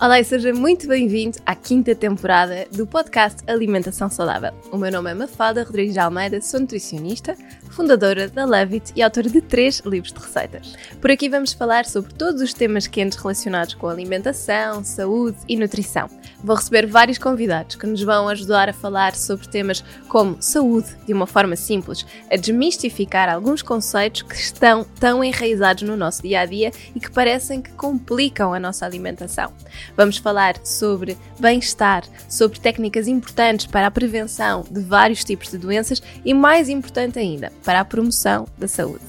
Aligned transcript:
Olá 0.00 0.18
e 0.18 0.24
seja 0.24 0.50
muito 0.54 0.88
bem-vindo 0.88 1.36
à 1.44 1.54
quinta 1.54 1.94
temporada 1.94 2.66
do 2.72 2.86
podcast 2.86 3.42
Alimentação 3.46 4.08
Saudável. 4.08 4.50
O 4.72 4.78
meu 4.78 4.90
nome 4.90 5.10
é 5.10 5.14
Mafalda 5.14 5.62
Rodrigues 5.62 5.92
de 5.92 6.00
Almeida, 6.00 6.40
sou 6.40 6.58
nutricionista, 6.58 7.36
fundadora 7.70 8.28
da 8.28 8.44
Levit 8.44 8.92
e 8.94 9.02
autora 9.02 9.28
de 9.28 9.40
três 9.40 9.80
livros 9.80 10.12
de 10.12 10.18
receitas. 10.18 10.74
Por 11.00 11.10
aqui 11.10 11.28
vamos 11.28 11.52
falar 11.52 11.86
sobre 11.86 12.12
todos 12.14 12.42
os 12.42 12.52
temas 12.52 12.86
quentes 12.86 13.16
relacionados 13.16 13.74
com 13.74 13.88
alimentação, 13.88 14.84
saúde 14.84 15.38
e 15.48 15.56
nutrição. 15.56 16.08
Vou 16.42 16.56
receber 16.56 16.86
vários 16.86 17.18
convidados 17.18 17.76
que 17.76 17.86
nos 17.86 18.02
vão 18.02 18.28
ajudar 18.28 18.68
a 18.68 18.72
falar 18.72 19.14
sobre 19.14 19.46
temas 19.48 19.84
como 20.08 20.40
saúde 20.40 20.88
de 21.06 21.12
uma 21.12 21.26
forma 21.26 21.54
simples, 21.54 22.04
a 22.30 22.36
desmistificar 22.36 23.28
alguns 23.28 23.62
conceitos 23.62 24.22
que 24.22 24.34
estão 24.34 24.84
tão 24.98 25.22
enraizados 25.22 25.82
no 25.82 25.96
nosso 25.96 26.22
dia 26.22 26.40
a 26.40 26.46
dia 26.46 26.72
e 26.94 27.00
que 27.00 27.10
parecem 27.10 27.60
que 27.60 27.70
complicam 27.72 28.52
a 28.52 28.60
nossa 28.60 28.84
alimentação. 28.84 29.52
Vamos 29.96 30.16
falar 30.16 30.56
sobre 30.64 31.16
bem-estar, 31.38 32.04
sobre 32.28 32.58
técnicas 32.58 33.06
importantes 33.06 33.66
para 33.66 33.86
a 33.86 33.90
prevenção 33.90 34.64
de 34.70 34.80
vários 34.80 35.22
tipos 35.24 35.50
de 35.50 35.58
doenças 35.58 36.02
e, 36.24 36.34
mais 36.34 36.68
importante 36.68 37.18
ainda, 37.18 37.52
para 37.64 37.80
a 37.80 37.84
promoção 37.84 38.46
da 38.58 38.68
saúde. 38.68 39.04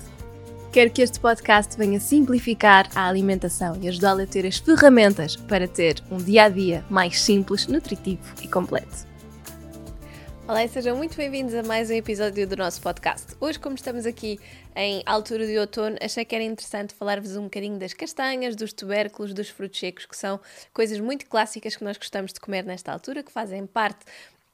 Quero 0.71 0.89
que 0.89 1.01
este 1.01 1.19
podcast 1.19 1.77
venha 1.77 1.99
simplificar 1.99 2.89
a 2.95 3.07
alimentação 3.07 3.77
e 3.81 3.89
ajudá-la 3.89 4.23
a 4.23 4.27
ter 4.27 4.45
as 4.45 4.57
ferramentas 4.57 5.35
para 5.35 5.67
ter 5.67 6.01
um 6.09 6.17
dia 6.17 6.43
a 6.43 6.49
dia 6.49 6.85
mais 6.89 7.21
simples, 7.21 7.67
nutritivo 7.67 8.23
e 8.41 8.47
completo. 8.47 9.11
Olá 10.47 10.65
e 10.65 10.67
sejam 10.67 10.97
muito 10.97 11.15
bem-vindos 11.15 11.53
a 11.53 11.63
mais 11.63 11.89
um 11.89 11.93
episódio 11.93 12.45
do 12.45 12.57
nosso 12.57 12.81
podcast. 12.81 13.35
Hoje, 13.39 13.57
como 13.57 13.75
estamos 13.75 14.05
aqui 14.05 14.37
em 14.75 15.01
altura 15.05 15.45
de 15.47 15.57
outono, 15.57 15.95
achei 16.01 16.25
que 16.25 16.35
era 16.35 16.43
interessante 16.43 16.93
falar-vos 16.93 17.37
um 17.37 17.43
bocadinho 17.43 17.77
das 17.77 17.93
castanhas, 17.93 18.53
dos 18.53 18.73
tubérculos, 18.73 19.33
dos 19.33 19.47
frutos 19.47 19.79
secos, 19.79 20.05
que 20.05 20.17
são 20.17 20.41
coisas 20.73 20.99
muito 20.99 21.25
clássicas 21.27 21.77
que 21.77 21.83
nós 21.85 21.95
gostamos 21.95 22.33
de 22.33 22.39
comer 22.41 22.65
nesta 22.65 22.91
altura, 22.91 23.23
que 23.23 23.31
fazem 23.31 23.65
parte 23.65 24.05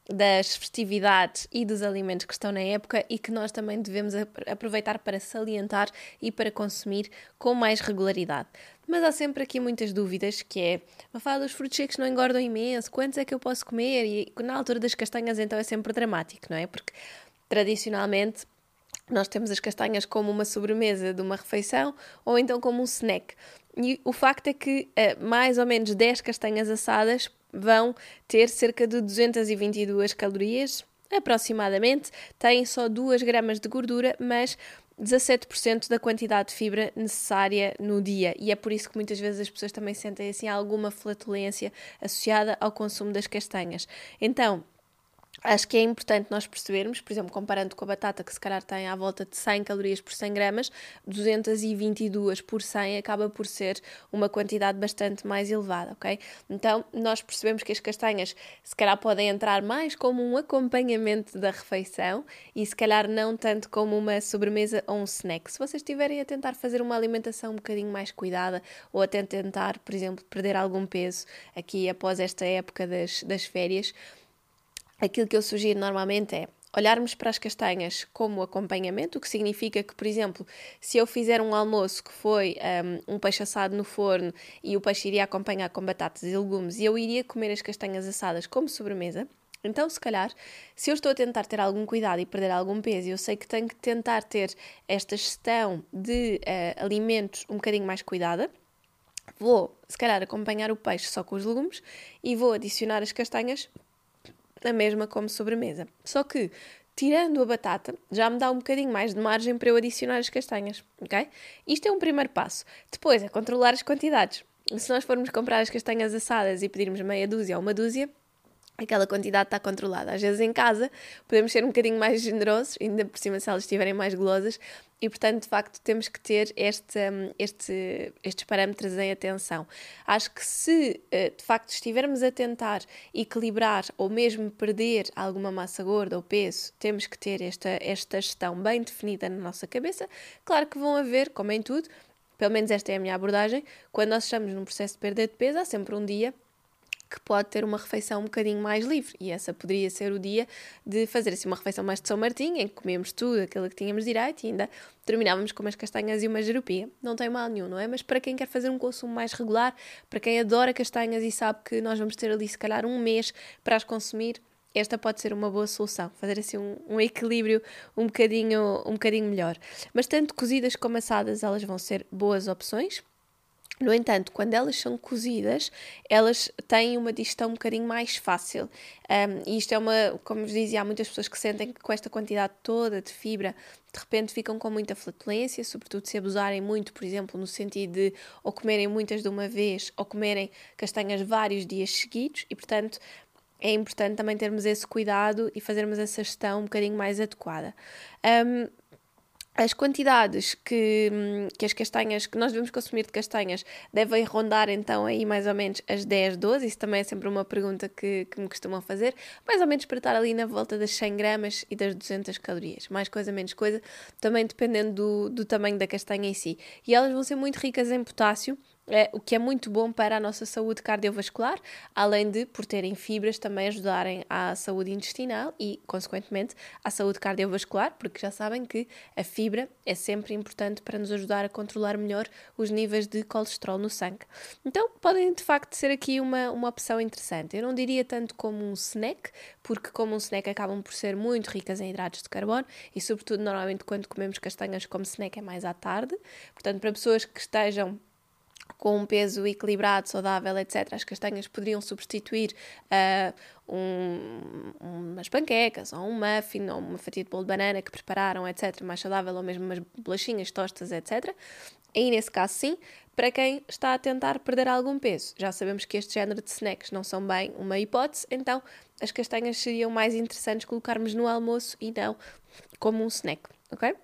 das 0.10 0.56
festividades 0.56 1.48
e 1.52 1.66
dos 1.66 1.82
alimentos 1.82 2.26
que 2.26 2.34
estão 2.34 2.52
na 2.52 2.62
época 2.62 3.06
e 3.10 3.20
que 3.20 3.32
nós 3.32 3.52
também 3.52 3.82
devemos 3.82 4.14
aproveitar 4.46 5.00
para 5.00 5.20
salientar 5.20 5.90
e 6.22 6.32
para 6.32 6.50
consumir 6.50 7.10
com 7.38 7.54
mais 7.54 7.80
regularidade. 7.80 8.48
Mas 8.88 9.04
há 9.04 9.12
sempre 9.12 9.44
aqui 9.44 9.60
muitas 9.60 9.92
dúvidas, 9.92 10.42
que 10.42 10.62
é, 10.62 10.82
uma 11.14 11.20
fala 11.20 11.44
dos 11.44 11.52
frutos 11.52 11.76
secos 11.76 11.98
não 11.98 12.08
engordam 12.08 12.42
imenso, 12.42 12.90
quantos 12.90 13.18
é 13.18 13.26
que 13.26 13.34
eu 13.34 13.40
posso 13.40 13.66
comer? 13.66 14.06
E 14.06 14.44
na 14.44 14.56
altura 14.56 14.80
das 14.80 14.96
castanhas 14.96 15.38
então 15.40 15.60
é 15.60 15.64
sempre 15.64 15.92
dramático, 15.92 16.48
não 16.50 16.58
é? 16.58 16.66
Porque 16.66 16.94
tradicionalmente 17.50 18.46
nós 19.10 19.28
temos 19.28 19.52
as 19.52 19.60
castanhas 19.60 20.06
como 20.06 20.32
uma 20.32 20.46
sobremesa 20.46 21.14
de 21.14 21.22
uma 21.22 21.36
refeição 21.36 21.94
ou 22.24 22.40
então 22.40 22.62
como 22.62 22.82
um 22.82 22.86
snack. 22.86 23.36
E 23.76 24.02
o 24.04 24.14
facto 24.14 24.48
é 24.48 24.54
que 24.54 24.90
uh, 24.98 25.24
mais 25.24 25.58
ou 25.58 25.66
menos 25.66 25.94
10 25.94 26.22
castanhas 26.22 26.70
assadas 26.70 27.30
vão 27.58 27.96
ter 28.28 28.48
cerca 28.50 28.86
de 28.88 29.02
222 29.02 30.14
calorias, 30.14 30.86
aproximadamente, 31.12 32.12
têm 32.38 32.66
só 32.66 32.88
2 32.88 33.24
gramas 33.24 33.60
de 33.60 33.68
gordura, 33.68 34.16
mas 34.20 34.58
17% 35.00 35.88
da 35.90 36.00
quantidade 36.00 36.50
de 36.50 36.56
fibra 36.56 36.92
necessária 36.96 37.76
no 37.80 38.02
dia. 38.02 38.36
E 38.40 38.52
é 38.52 38.56
por 38.56 38.72
isso 38.72 38.90
que 38.90 38.98
muitas 38.98 39.20
vezes 39.20 39.42
as 39.42 39.50
pessoas 39.50 39.72
também 39.72 39.94
sentem 39.94 40.30
assim 40.30 40.48
alguma 40.48 40.90
flatulência 40.90 41.72
associada 42.02 42.58
ao 42.60 42.72
consumo 42.72 43.12
das 43.12 43.28
castanhas. 43.28 43.88
Então, 44.20 44.64
Acho 45.44 45.68
que 45.68 45.78
é 45.78 45.82
importante 45.82 46.28
nós 46.32 46.48
percebermos, 46.48 47.00
por 47.00 47.14
exemplo, 47.14 47.32
comparando 47.32 47.76
com 47.76 47.86
a 47.86 47.90
batata, 47.90 48.24
que 48.24 48.34
se 48.34 48.40
calhar 48.40 48.64
tem 48.64 48.88
à 48.88 48.96
volta 48.96 49.24
de 49.24 49.38
100 49.38 49.64
calorias 49.64 50.02
por 50.02 50.14
100 50.14 50.34
gramas, 50.34 50.72
222 51.06 52.42
por 52.42 52.62
100 52.62 52.98
acaba 52.98 53.30
por 53.30 53.46
ser 53.46 53.80
uma 54.12 54.28
quantidade 54.28 54.80
bastante 54.80 55.28
mais 55.28 55.52
elevada, 55.52 55.92
ok? 55.92 56.20
Então, 56.50 56.84
nós 56.92 57.22
percebemos 57.22 57.64
que 57.64 57.72
as 57.72 57.80
castanhas 57.80 58.36
se 58.64 58.76
calhar 58.76 58.98
podem 58.98 59.30
entrar 59.30 59.62
mais 59.62 59.96
como 59.96 60.24
um 60.24 60.38
acompanhamento 60.38 61.38
da 61.38 61.52
refeição 61.52 62.26
e 62.56 62.66
se 62.66 62.76
calhar 62.76 63.08
não 63.08 63.38
tanto 63.38 63.70
como 63.70 63.98
uma 63.98 64.20
sobremesa 64.22 64.84
ou 64.88 64.98
um 64.98 65.04
snack. 65.04 65.52
Se 65.52 65.60
vocês 65.60 65.82
estiverem 65.82 66.20
a 66.20 66.26
tentar 66.26 66.56
fazer 66.56 66.82
uma 66.82 66.96
alimentação 66.96 67.52
um 67.52 67.56
bocadinho 67.56 67.92
mais 67.92 68.12
cuidada 68.12 68.62
ou 68.92 69.02
até 69.02 69.22
tentar, 69.24 69.78
por 69.80 69.94
exemplo, 69.94 70.26
perder 70.26 70.56
algum 70.56 70.86
peso 70.86 71.26
aqui 71.56 71.88
após 71.88 72.20
esta 72.20 72.46
época 72.46 72.88
das, 72.88 73.24
das 73.24 73.46
férias, 73.46 73.94
aquilo 75.00 75.28
que 75.28 75.38
eu 75.38 75.42
sugiro 75.42 75.80
normalmente 75.80 76.36
é 76.36 76.48
olharmos 76.76 77.16
para 77.16 77.30
as 77.30 77.38
castanhas 77.38 78.06
como 78.14 78.42
acompanhamento, 78.42 79.18
o 79.18 79.22
que 79.22 79.30
significa 79.30 79.82
que, 79.82 79.96
por 79.96 80.06
exemplo, 80.06 80.46
se 80.80 80.98
eu 80.98 81.08
fizer 81.08 81.42
um 81.42 81.56
almoço 81.56 82.04
que 82.04 82.12
foi 82.12 82.56
um, 83.08 83.16
um, 83.16 83.20
peixe 83.20 83.42
assado 83.42 83.76
no 83.76 83.84
forno 83.84 84.34
e 84.64 84.78
o 84.78 84.82
peixe 84.82 85.08
iria 85.08 85.24
acompanhar 85.24 85.70
com 85.70 85.84
batatas 85.84 86.24
e 86.24 86.38
legumes 86.38 86.78
e 86.78 86.86
eu 86.86 86.98
iria 86.98 87.24
comer 87.24 87.52
as 87.52 87.62
castanhas 87.62 88.08
assadas 88.08 88.46
como 88.46 88.70
sobremesa, 88.70 89.28
então, 89.64 89.90
se 89.90 90.00
calhar, 90.00 90.32
se 90.76 90.90
eu 90.92 90.94
estou 90.94 91.12
a 91.12 91.16
tentar 91.16 91.46
ter 91.46 91.60
algum 91.60 91.86
cuidado 91.86 92.20
e 92.20 92.26
perder 92.26 92.52
algum 92.52 92.82
peso, 92.82 93.10
eu 93.10 93.18
sei 93.18 93.36
que 93.36 93.48
tenho 93.48 93.68
que 93.68 93.76
tentar 93.76 94.24
ter 94.24 94.54
esta 94.88 95.18
gestão 95.18 95.84
de 95.92 96.40
uh, 96.44 96.86
alimentos 96.86 97.44
um 97.50 97.56
bocadinho 97.56 97.86
mais 97.86 98.02
cuidada, 98.02 98.50
vou, 99.40 99.76
se 99.88 99.98
calhar, 99.98 100.22
acompanhar 100.22 100.72
o 100.72 100.76
peixe 100.76 101.08
só 101.08 101.24
com 101.24 101.36
os 101.36 101.44
legumes 101.44 101.82
e 102.24 102.36
vou 102.36 102.54
adicionar 102.54 103.02
as 103.02 103.12
castanhas 103.12 103.70
a 104.64 104.74
mesma 104.74 105.08
como 105.08 105.30
sobremesa. 105.30 105.88
Só 106.04 106.24
que, 106.24 106.52
tirando 106.96 107.42
a 107.42 107.46
batata, 107.46 107.96
já 108.12 108.30
me 108.30 108.38
dá 108.38 108.50
um 108.52 108.58
bocadinho 108.58 108.92
mais 108.92 109.14
de 109.14 109.20
margem 109.20 109.58
para 109.58 109.70
eu 109.70 109.76
adicionar 109.76 110.18
as 110.18 110.30
castanhas, 110.30 110.84
ok? 111.02 111.28
Isto 111.68 111.88
é 111.88 111.92
um 111.92 112.00
primeiro 112.00 112.30
passo. 112.30 112.66
Depois 112.92 113.22
é 113.22 113.30
controlar 113.30 113.74
as 113.74 113.84
quantidades. 113.84 114.44
Se 114.78 114.90
nós 114.90 115.04
formos 115.04 115.30
comprar 115.30 115.60
as 115.60 115.70
castanhas 115.70 116.14
assadas 116.14 116.62
e 116.62 116.70
pedirmos 116.70 117.00
meia 117.02 117.28
dúzia 117.28 117.56
ou 117.56 117.62
uma 117.62 117.74
dúzia, 117.74 118.10
aquela 118.78 119.08
quantidade 119.08 119.48
está 119.48 119.60
controlada. 119.60 120.14
Às 120.14 120.22
vezes 120.22 120.40
em 120.40 120.54
casa 120.54 120.92
podemos 121.28 121.52
ser 121.52 121.64
um 121.64 121.68
bocadinho 121.68 121.98
mais 121.98 122.22
generosos, 122.22 122.78
ainda 122.80 123.06
por 123.06 123.18
cima 123.18 123.40
se 123.40 123.50
elas 123.50 123.64
estiverem 123.64 123.94
mais 123.94 124.14
golosas, 124.14 124.60
e 125.02 125.10
portanto, 125.10 125.44
de 125.44 125.50
facto, 125.50 125.80
temos 125.82 126.08
que 126.08 126.20
ter 126.20 126.52
este, 126.56 126.98
hum, 126.98 127.32
este, 127.38 128.14
estes 128.24 128.44
parâmetros 128.46 128.94
em 128.94 129.12
atenção. 129.12 129.68
Acho 130.06 130.32
que 130.32 130.44
se 130.46 131.02
eh, 131.12 131.30
de 131.30 131.44
facto 131.44 131.70
estivermos 131.70 132.24
a 132.24 132.32
tentar 132.32 132.82
equilibrar 133.14 133.86
ou 133.98 134.10
mesmo 134.10 134.50
perder 134.50 135.10
alguma 135.16 135.52
massa 135.52 135.84
gorda 135.84 136.16
ou 136.16 136.24
peso, 136.24 136.74
temos 136.80 137.06
que 137.06 137.18
ter 137.18 137.42
esta, 137.42 137.78
esta 137.82 138.20
gestão 138.20 138.56
bem 138.56 138.82
definida 138.82 139.30
na 139.30 139.38
nossa 139.38 139.68
cabeça. 139.68 140.10
Claro 140.44 140.66
que 140.66 140.80
vão 140.80 140.96
haver, 140.96 141.30
como 141.30 141.52
em 141.52 141.62
tudo, 141.62 141.88
pelo 142.38 142.52
menos 142.52 142.72
esta 142.72 142.92
é 142.92 142.96
a 142.96 143.00
minha 143.00 143.14
abordagem, 143.14 143.64
quando 143.92 144.10
nós 144.10 144.24
estamos 144.24 144.54
num 144.54 144.64
processo 144.64 144.96
de 144.96 145.00
perda 145.00 145.28
de 145.28 145.34
peso, 145.34 145.60
há 145.60 145.66
sempre 145.66 145.96
um 145.96 146.06
dia 146.06 146.34
que 147.10 147.20
pode 147.20 147.50
ter 147.50 147.64
uma 147.64 147.78
refeição 147.78 148.22
um 148.22 148.26
bocadinho 148.26 148.62
mais 148.62 148.86
livre. 148.86 149.16
E 149.20 149.32
essa 149.32 149.54
poderia 149.54 149.90
ser 149.90 150.12
o 150.12 150.20
dia 150.20 150.48
de 150.86 151.06
fazer 151.08 151.32
assim 151.32 151.48
uma 151.48 151.56
refeição 151.56 151.84
mais 151.84 152.02
de 152.02 152.08
São 152.08 152.18
Martinho, 152.18 152.58
em 152.58 152.68
que 152.68 152.76
comemos 152.76 153.12
tudo 153.12 153.42
aquilo 153.42 153.70
que 153.70 153.76
tínhamos 153.76 154.06
direito 154.06 154.44
e 154.44 154.48
ainda 154.48 154.70
terminávamos 155.06 155.52
com 155.52 155.64
umas 155.64 155.76
castanhas 155.76 156.24
e 156.24 156.28
uma 156.28 156.42
jerupia. 156.42 156.90
Não 157.02 157.16
tem 157.16 157.30
mal 157.30 157.50
nenhum, 157.50 157.68
não 157.68 157.80
é? 157.80 157.88
Mas 157.88 158.02
para 158.02 158.20
quem 158.20 158.36
quer 158.36 158.48
fazer 158.48 158.70
um 158.70 158.78
consumo 158.78 159.14
mais 159.14 159.34
regular, 159.34 159.76
para 160.10 160.20
quem 160.20 160.40
adora 160.40 160.74
castanhas 160.74 161.24
e 161.24 161.32
sabe 161.32 161.60
que 161.64 161.82
nós 161.82 161.98
vamos 161.98 162.16
ter 162.16 162.32
ali 162.32 162.48
se 162.48 162.58
calhar 162.58 162.86
um 162.86 163.00
mês 163.00 163.34
para 163.64 163.76
as 163.76 163.84
consumir, 163.84 164.42
esta 164.76 164.98
pode 164.98 165.22
ser 165.22 165.34
uma 165.34 165.50
boa 165.50 165.66
solução, 165.66 166.12
fazer 166.20 166.40
assim 166.40 166.58
um, 166.58 166.78
um, 166.88 167.02
equilíbrio 167.02 167.62
um 167.96 168.06
bocadinho, 168.06 168.84
um 168.86 168.94
bocadinho 168.94 169.30
melhor. 169.30 169.58
Mas 169.94 170.08
tanto 170.08 170.34
cozidas 170.34 170.76
como 170.76 170.98
assadas, 170.98 171.44
elas 171.44 171.64
vão 171.64 171.78
ser 171.78 172.06
boas 172.12 172.48
opções. 172.48 173.04
No 173.80 173.94
entanto, 173.94 174.32
quando 174.32 174.56
elas 174.56 174.76
são 174.76 174.98
cozidas, 174.98 175.72
elas 176.10 176.52
têm 176.68 176.98
uma 176.98 177.14
digestão 177.14 177.50
um 177.50 177.54
bocadinho 177.54 177.88
mais 177.88 178.16
fácil. 178.16 178.68
Um, 179.08 179.44
e 179.46 179.58
isto 179.58 179.72
é 179.72 179.78
uma, 179.78 180.20
como 180.24 180.42
vos 180.42 180.52
dizia, 180.52 180.82
há 180.82 180.86
muitas 180.86 181.08
pessoas 181.08 181.28
que 181.28 181.38
sentem 181.38 181.72
que 181.72 181.80
com 181.80 181.94
esta 181.94 182.10
quantidade 182.10 182.54
toda 182.64 183.02
de 183.04 183.12
fibra, 183.12 183.56
de 183.94 184.00
repente 184.00 184.34
ficam 184.34 184.58
com 184.58 184.72
muita 184.72 184.96
flatulência, 184.96 185.64
sobretudo 185.64 186.08
se 186.08 186.18
abusarem 186.18 186.60
muito, 186.60 186.92
por 186.92 187.04
exemplo, 187.04 187.40
no 187.40 187.46
sentido 187.46 187.94
de 187.94 188.14
ou 188.44 188.52
comerem 188.52 188.88
muitas 188.88 189.22
de 189.22 189.30
uma 189.30 189.48
vez 189.48 189.94
ou 189.96 190.04
comerem 190.06 190.50
castanhas 190.76 191.22
vários 191.22 191.64
dias 191.64 191.92
seguidos, 191.92 192.48
e 192.50 192.56
portanto 192.56 193.00
é 193.60 193.72
importante 193.72 194.16
também 194.16 194.38
termos 194.38 194.66
esse 194.66 194.86
cuidado 194.86 195.52
e 195.54 195.62
fazermos 195.62 195.98
essa 196.00 196.24
gestão 196.24 196.62
um 196.62 196.64
bocadinho 196.64 196.96
mais 196.96 197.20
adequada. 197.20 197.76
Um, 198.24 198.68
as 199.58 199.74
quantidades 199.74 200.54
que, 200.54 201.12
que 201.58 201.66
as 201.66 201.74
castanhas, 201.74 202.28
que 202.28 202.38
nós 202.38 202.52
devemos 202.52 202.70
consumir 202.70 203.04
de 203.04 203.12
castanhas, 203.12 203.66
devem 203.92 204.24
rondar 204.24 204.70
então 204.70 205.08
aí 205.08 205.26
mais 205.26 205.48
ou 205.48 205.56
menos 205.56 205.82
as 205.90 206.06
10, 206.06 206.38
12. 206.38 206.68
Isso 206.68 206.78
também 206.78 207.02
é 207.02 207.04
sempre 207.04 207.28
uma 207.28 207.44
pergunta 207.44 207.90
que, 207.90 208.26
que 208.26 208.40
me 208.40 208.48
costumam 208.48 208.82
fazer. 208.82 209.16
Mais 209.48 209.60
ou 209.60 209.68
menos 209.68 209.86
para 209.86 209.98
estar 209.98 210.16
ali 210.16 210.36
na 210.36 210.46
volta 210.46 210.78
das 210.78 210.92
100 210.92 211.18
gramas 211.18 211.66
e 211.72 211.76
das 211.76 211.96
200 211.96 212.38
calorias. 212.38 212.88
Mais 212.90 213.10
coisa, 213.10 213.32
menos 213.32 213.54
coisa, 213.54 213.82
também 214.22 214.46
dependendo 214.46 214.94
do, 214.94 215.30
do 215.30 215.44
tamanho 215.44 215.78
da 215.78 215.88
castanha 215.88 216.30
em 216.30 216.36
si. 216.36 216.60
E 216.86 216.94
elas 216.94 217.12
vão 217.12 217.24
ser 217.24 217.36
muito 217.36 217.56
ricas 217.58 217.92
em 217.92 218.04
potássio 218.04 218.56
é, 218.88 219.10
o 219.12 219.20
que 219.20 219.36
é 219.36 219.40
muito 219.40 219.70
bom 219.70 219.92
para 219.92 220.16
a 220.16 220.20
nossa 220.20 220.46
saúde 220.46 220.82
cardiovascular, 220.82 221.60
além 221.94 222.32
de, 222.32 222.46
por 222.46 222.66
terem 222.66 222.96
fibras, 222.96 223.38
também 223.38 223.68
ajudarem 223.68 224.24
à 224.30 224.56
saúde 224.56 224.92
intestinal 224.92 225.54
e, 225.60 225.82
consequentemente, 225.86 226.56
à 226.84 226.90
saúde 226.90 227.20
cardiovascular, 227.20 227.96
porque 228.00 228.20
já 228.20 228.32
sabem 228.32 228.66
que 228.66 228.88
a 229.16 229.24
fibra 229.24 229.70
é 229.86 229.94
sempre 229.94 230.34
importante 230.34 230.82
para 230.82 230.98
nos 230.98 231.12
ajudar 231.12 231.44
a 231.44 231.50
controlar 231.50 231.98
melhor 231.98 232.28
os 232.58 232.70
níveis 232.70 233.08
de 233.08 233.24
colesterol 233.24 233.78
no 233.78 233.90
sangue. 233.90 234.26
Então, 234.66 234.90
podem 235.02 235.34
de 235.34 235.44
facto 235.44 235.74
ser 235.74 235.92
aqui 235.92 236.22
uma, 236.22 236.50
uma 236.52 236.70
opção 236.70 237.02
interessante. 237.02 237.58
Eu 237.58 237.64
não 237.64 237.74
diria 237.74 238.06
tanto 238.06 238.36
como 238.36 238.64
um 238.64 238.74
snack, 238.74 239.32
porque, 239.62 239.90
como 239.92 240.14
um 240.14 240.18
snack, 240.18 240.50
acabam 240.50 240.82
por 240.82 240.94
ser 240.94 241.14
muito 241.16 241.48
ricas 241.48 241.82
em 241.82 241.90
hidratos 241.90 242.22
de 242.24 242.30
carbono 242.30 242.66
e, 242.96 243.02
sobretudo, 243.02 243.44
normalmente 243.44 243.84
quando 243.84 244.08
comemos 244.08 244.38
castanhas 244.38 244.86
como 244.86 245.04
snack 245.04 245.40
é 245.40 245.42
mais 245.42 245.66
à 245.66 245.74
tarde. 245.74 246.18
Portanto, 246.54 246.80
para 246.80 246.94
pessoas 246.94 247.26
que 247.26 247.40
estejam 247.42 248.00
com 248.78 248.98
um 248.98 249.06
peso 249.06 249.46
equilibrado, 249.48 250.08
saudável, 250.08 250.58
etc., 250.58 250.94
as 250.94 251.04
castanhas 251.04 251.48
poderiam 251.48 251.82
substituir 251.82 252.54
uh, 252.92 253.34
um, 253.68 254.72
umas 254.80 255.28
panquecas, 255.30 255.94
ou 255.94 256.02
um 256.02 256.14
muffin, 256.14 256.70
ou 256.70 256.80
uma 256.80 256.98
fatia 256.98 257.24
de 257.24 257.30
bolo 257.30 257.44
de 257.44 257.48
banana 257.48 257.82
que 257.82 257.92
prepararam, 257.92 258.48
etc., 258.48 258.82
mais 258.84 259.00
saudável, 259.00 259.36
ou 259.36 259.44
mesmo 259.44 259.66
umas 259.66 259.80
bolachinhas, 259.98 260.52
tostas, 260.52 260.92
etc. 260.92 261.36
Aí, 261.96 262.12
nesse 262.12 262.30
caso, 262.30 262.54
sim, 262.54 262.78
para 263.16 263.32
quem 263.32 263.64
está 263.68 263.96
a 263.96 263.98
tentar 263.98 264.38
perder 264.40 264.68
algum 264.68 265.00
peso. 265.00 265.34
Já 265.38 265.52
sabemos 265.52 265.86
que 265.86 265.98
este 265.98 266.14
género 266.14 266.40
de 266.40 266.50
snacks 266.52 266.92
não 266.92 267.04
são 267.04 267.26
bem 267.26 267.52
uma 267.58 267.80
hipótese, 267.80 268.28
então 268.30 268.62
as 269.02 269.12
castanhas 269.12 269.58
seriam 269.58 269.90
mais 269.90 270.14
interessantes 270.14 270.66
colocarmos 270.66 271.16
no 271.16 271.28
almoço 271.28 271.76
e 271.82 271.92
não 271.92 272.16
como 272.80 273.04
um 273.04 273.08
snack, 273.08 273.42
ok? 273.72 273.96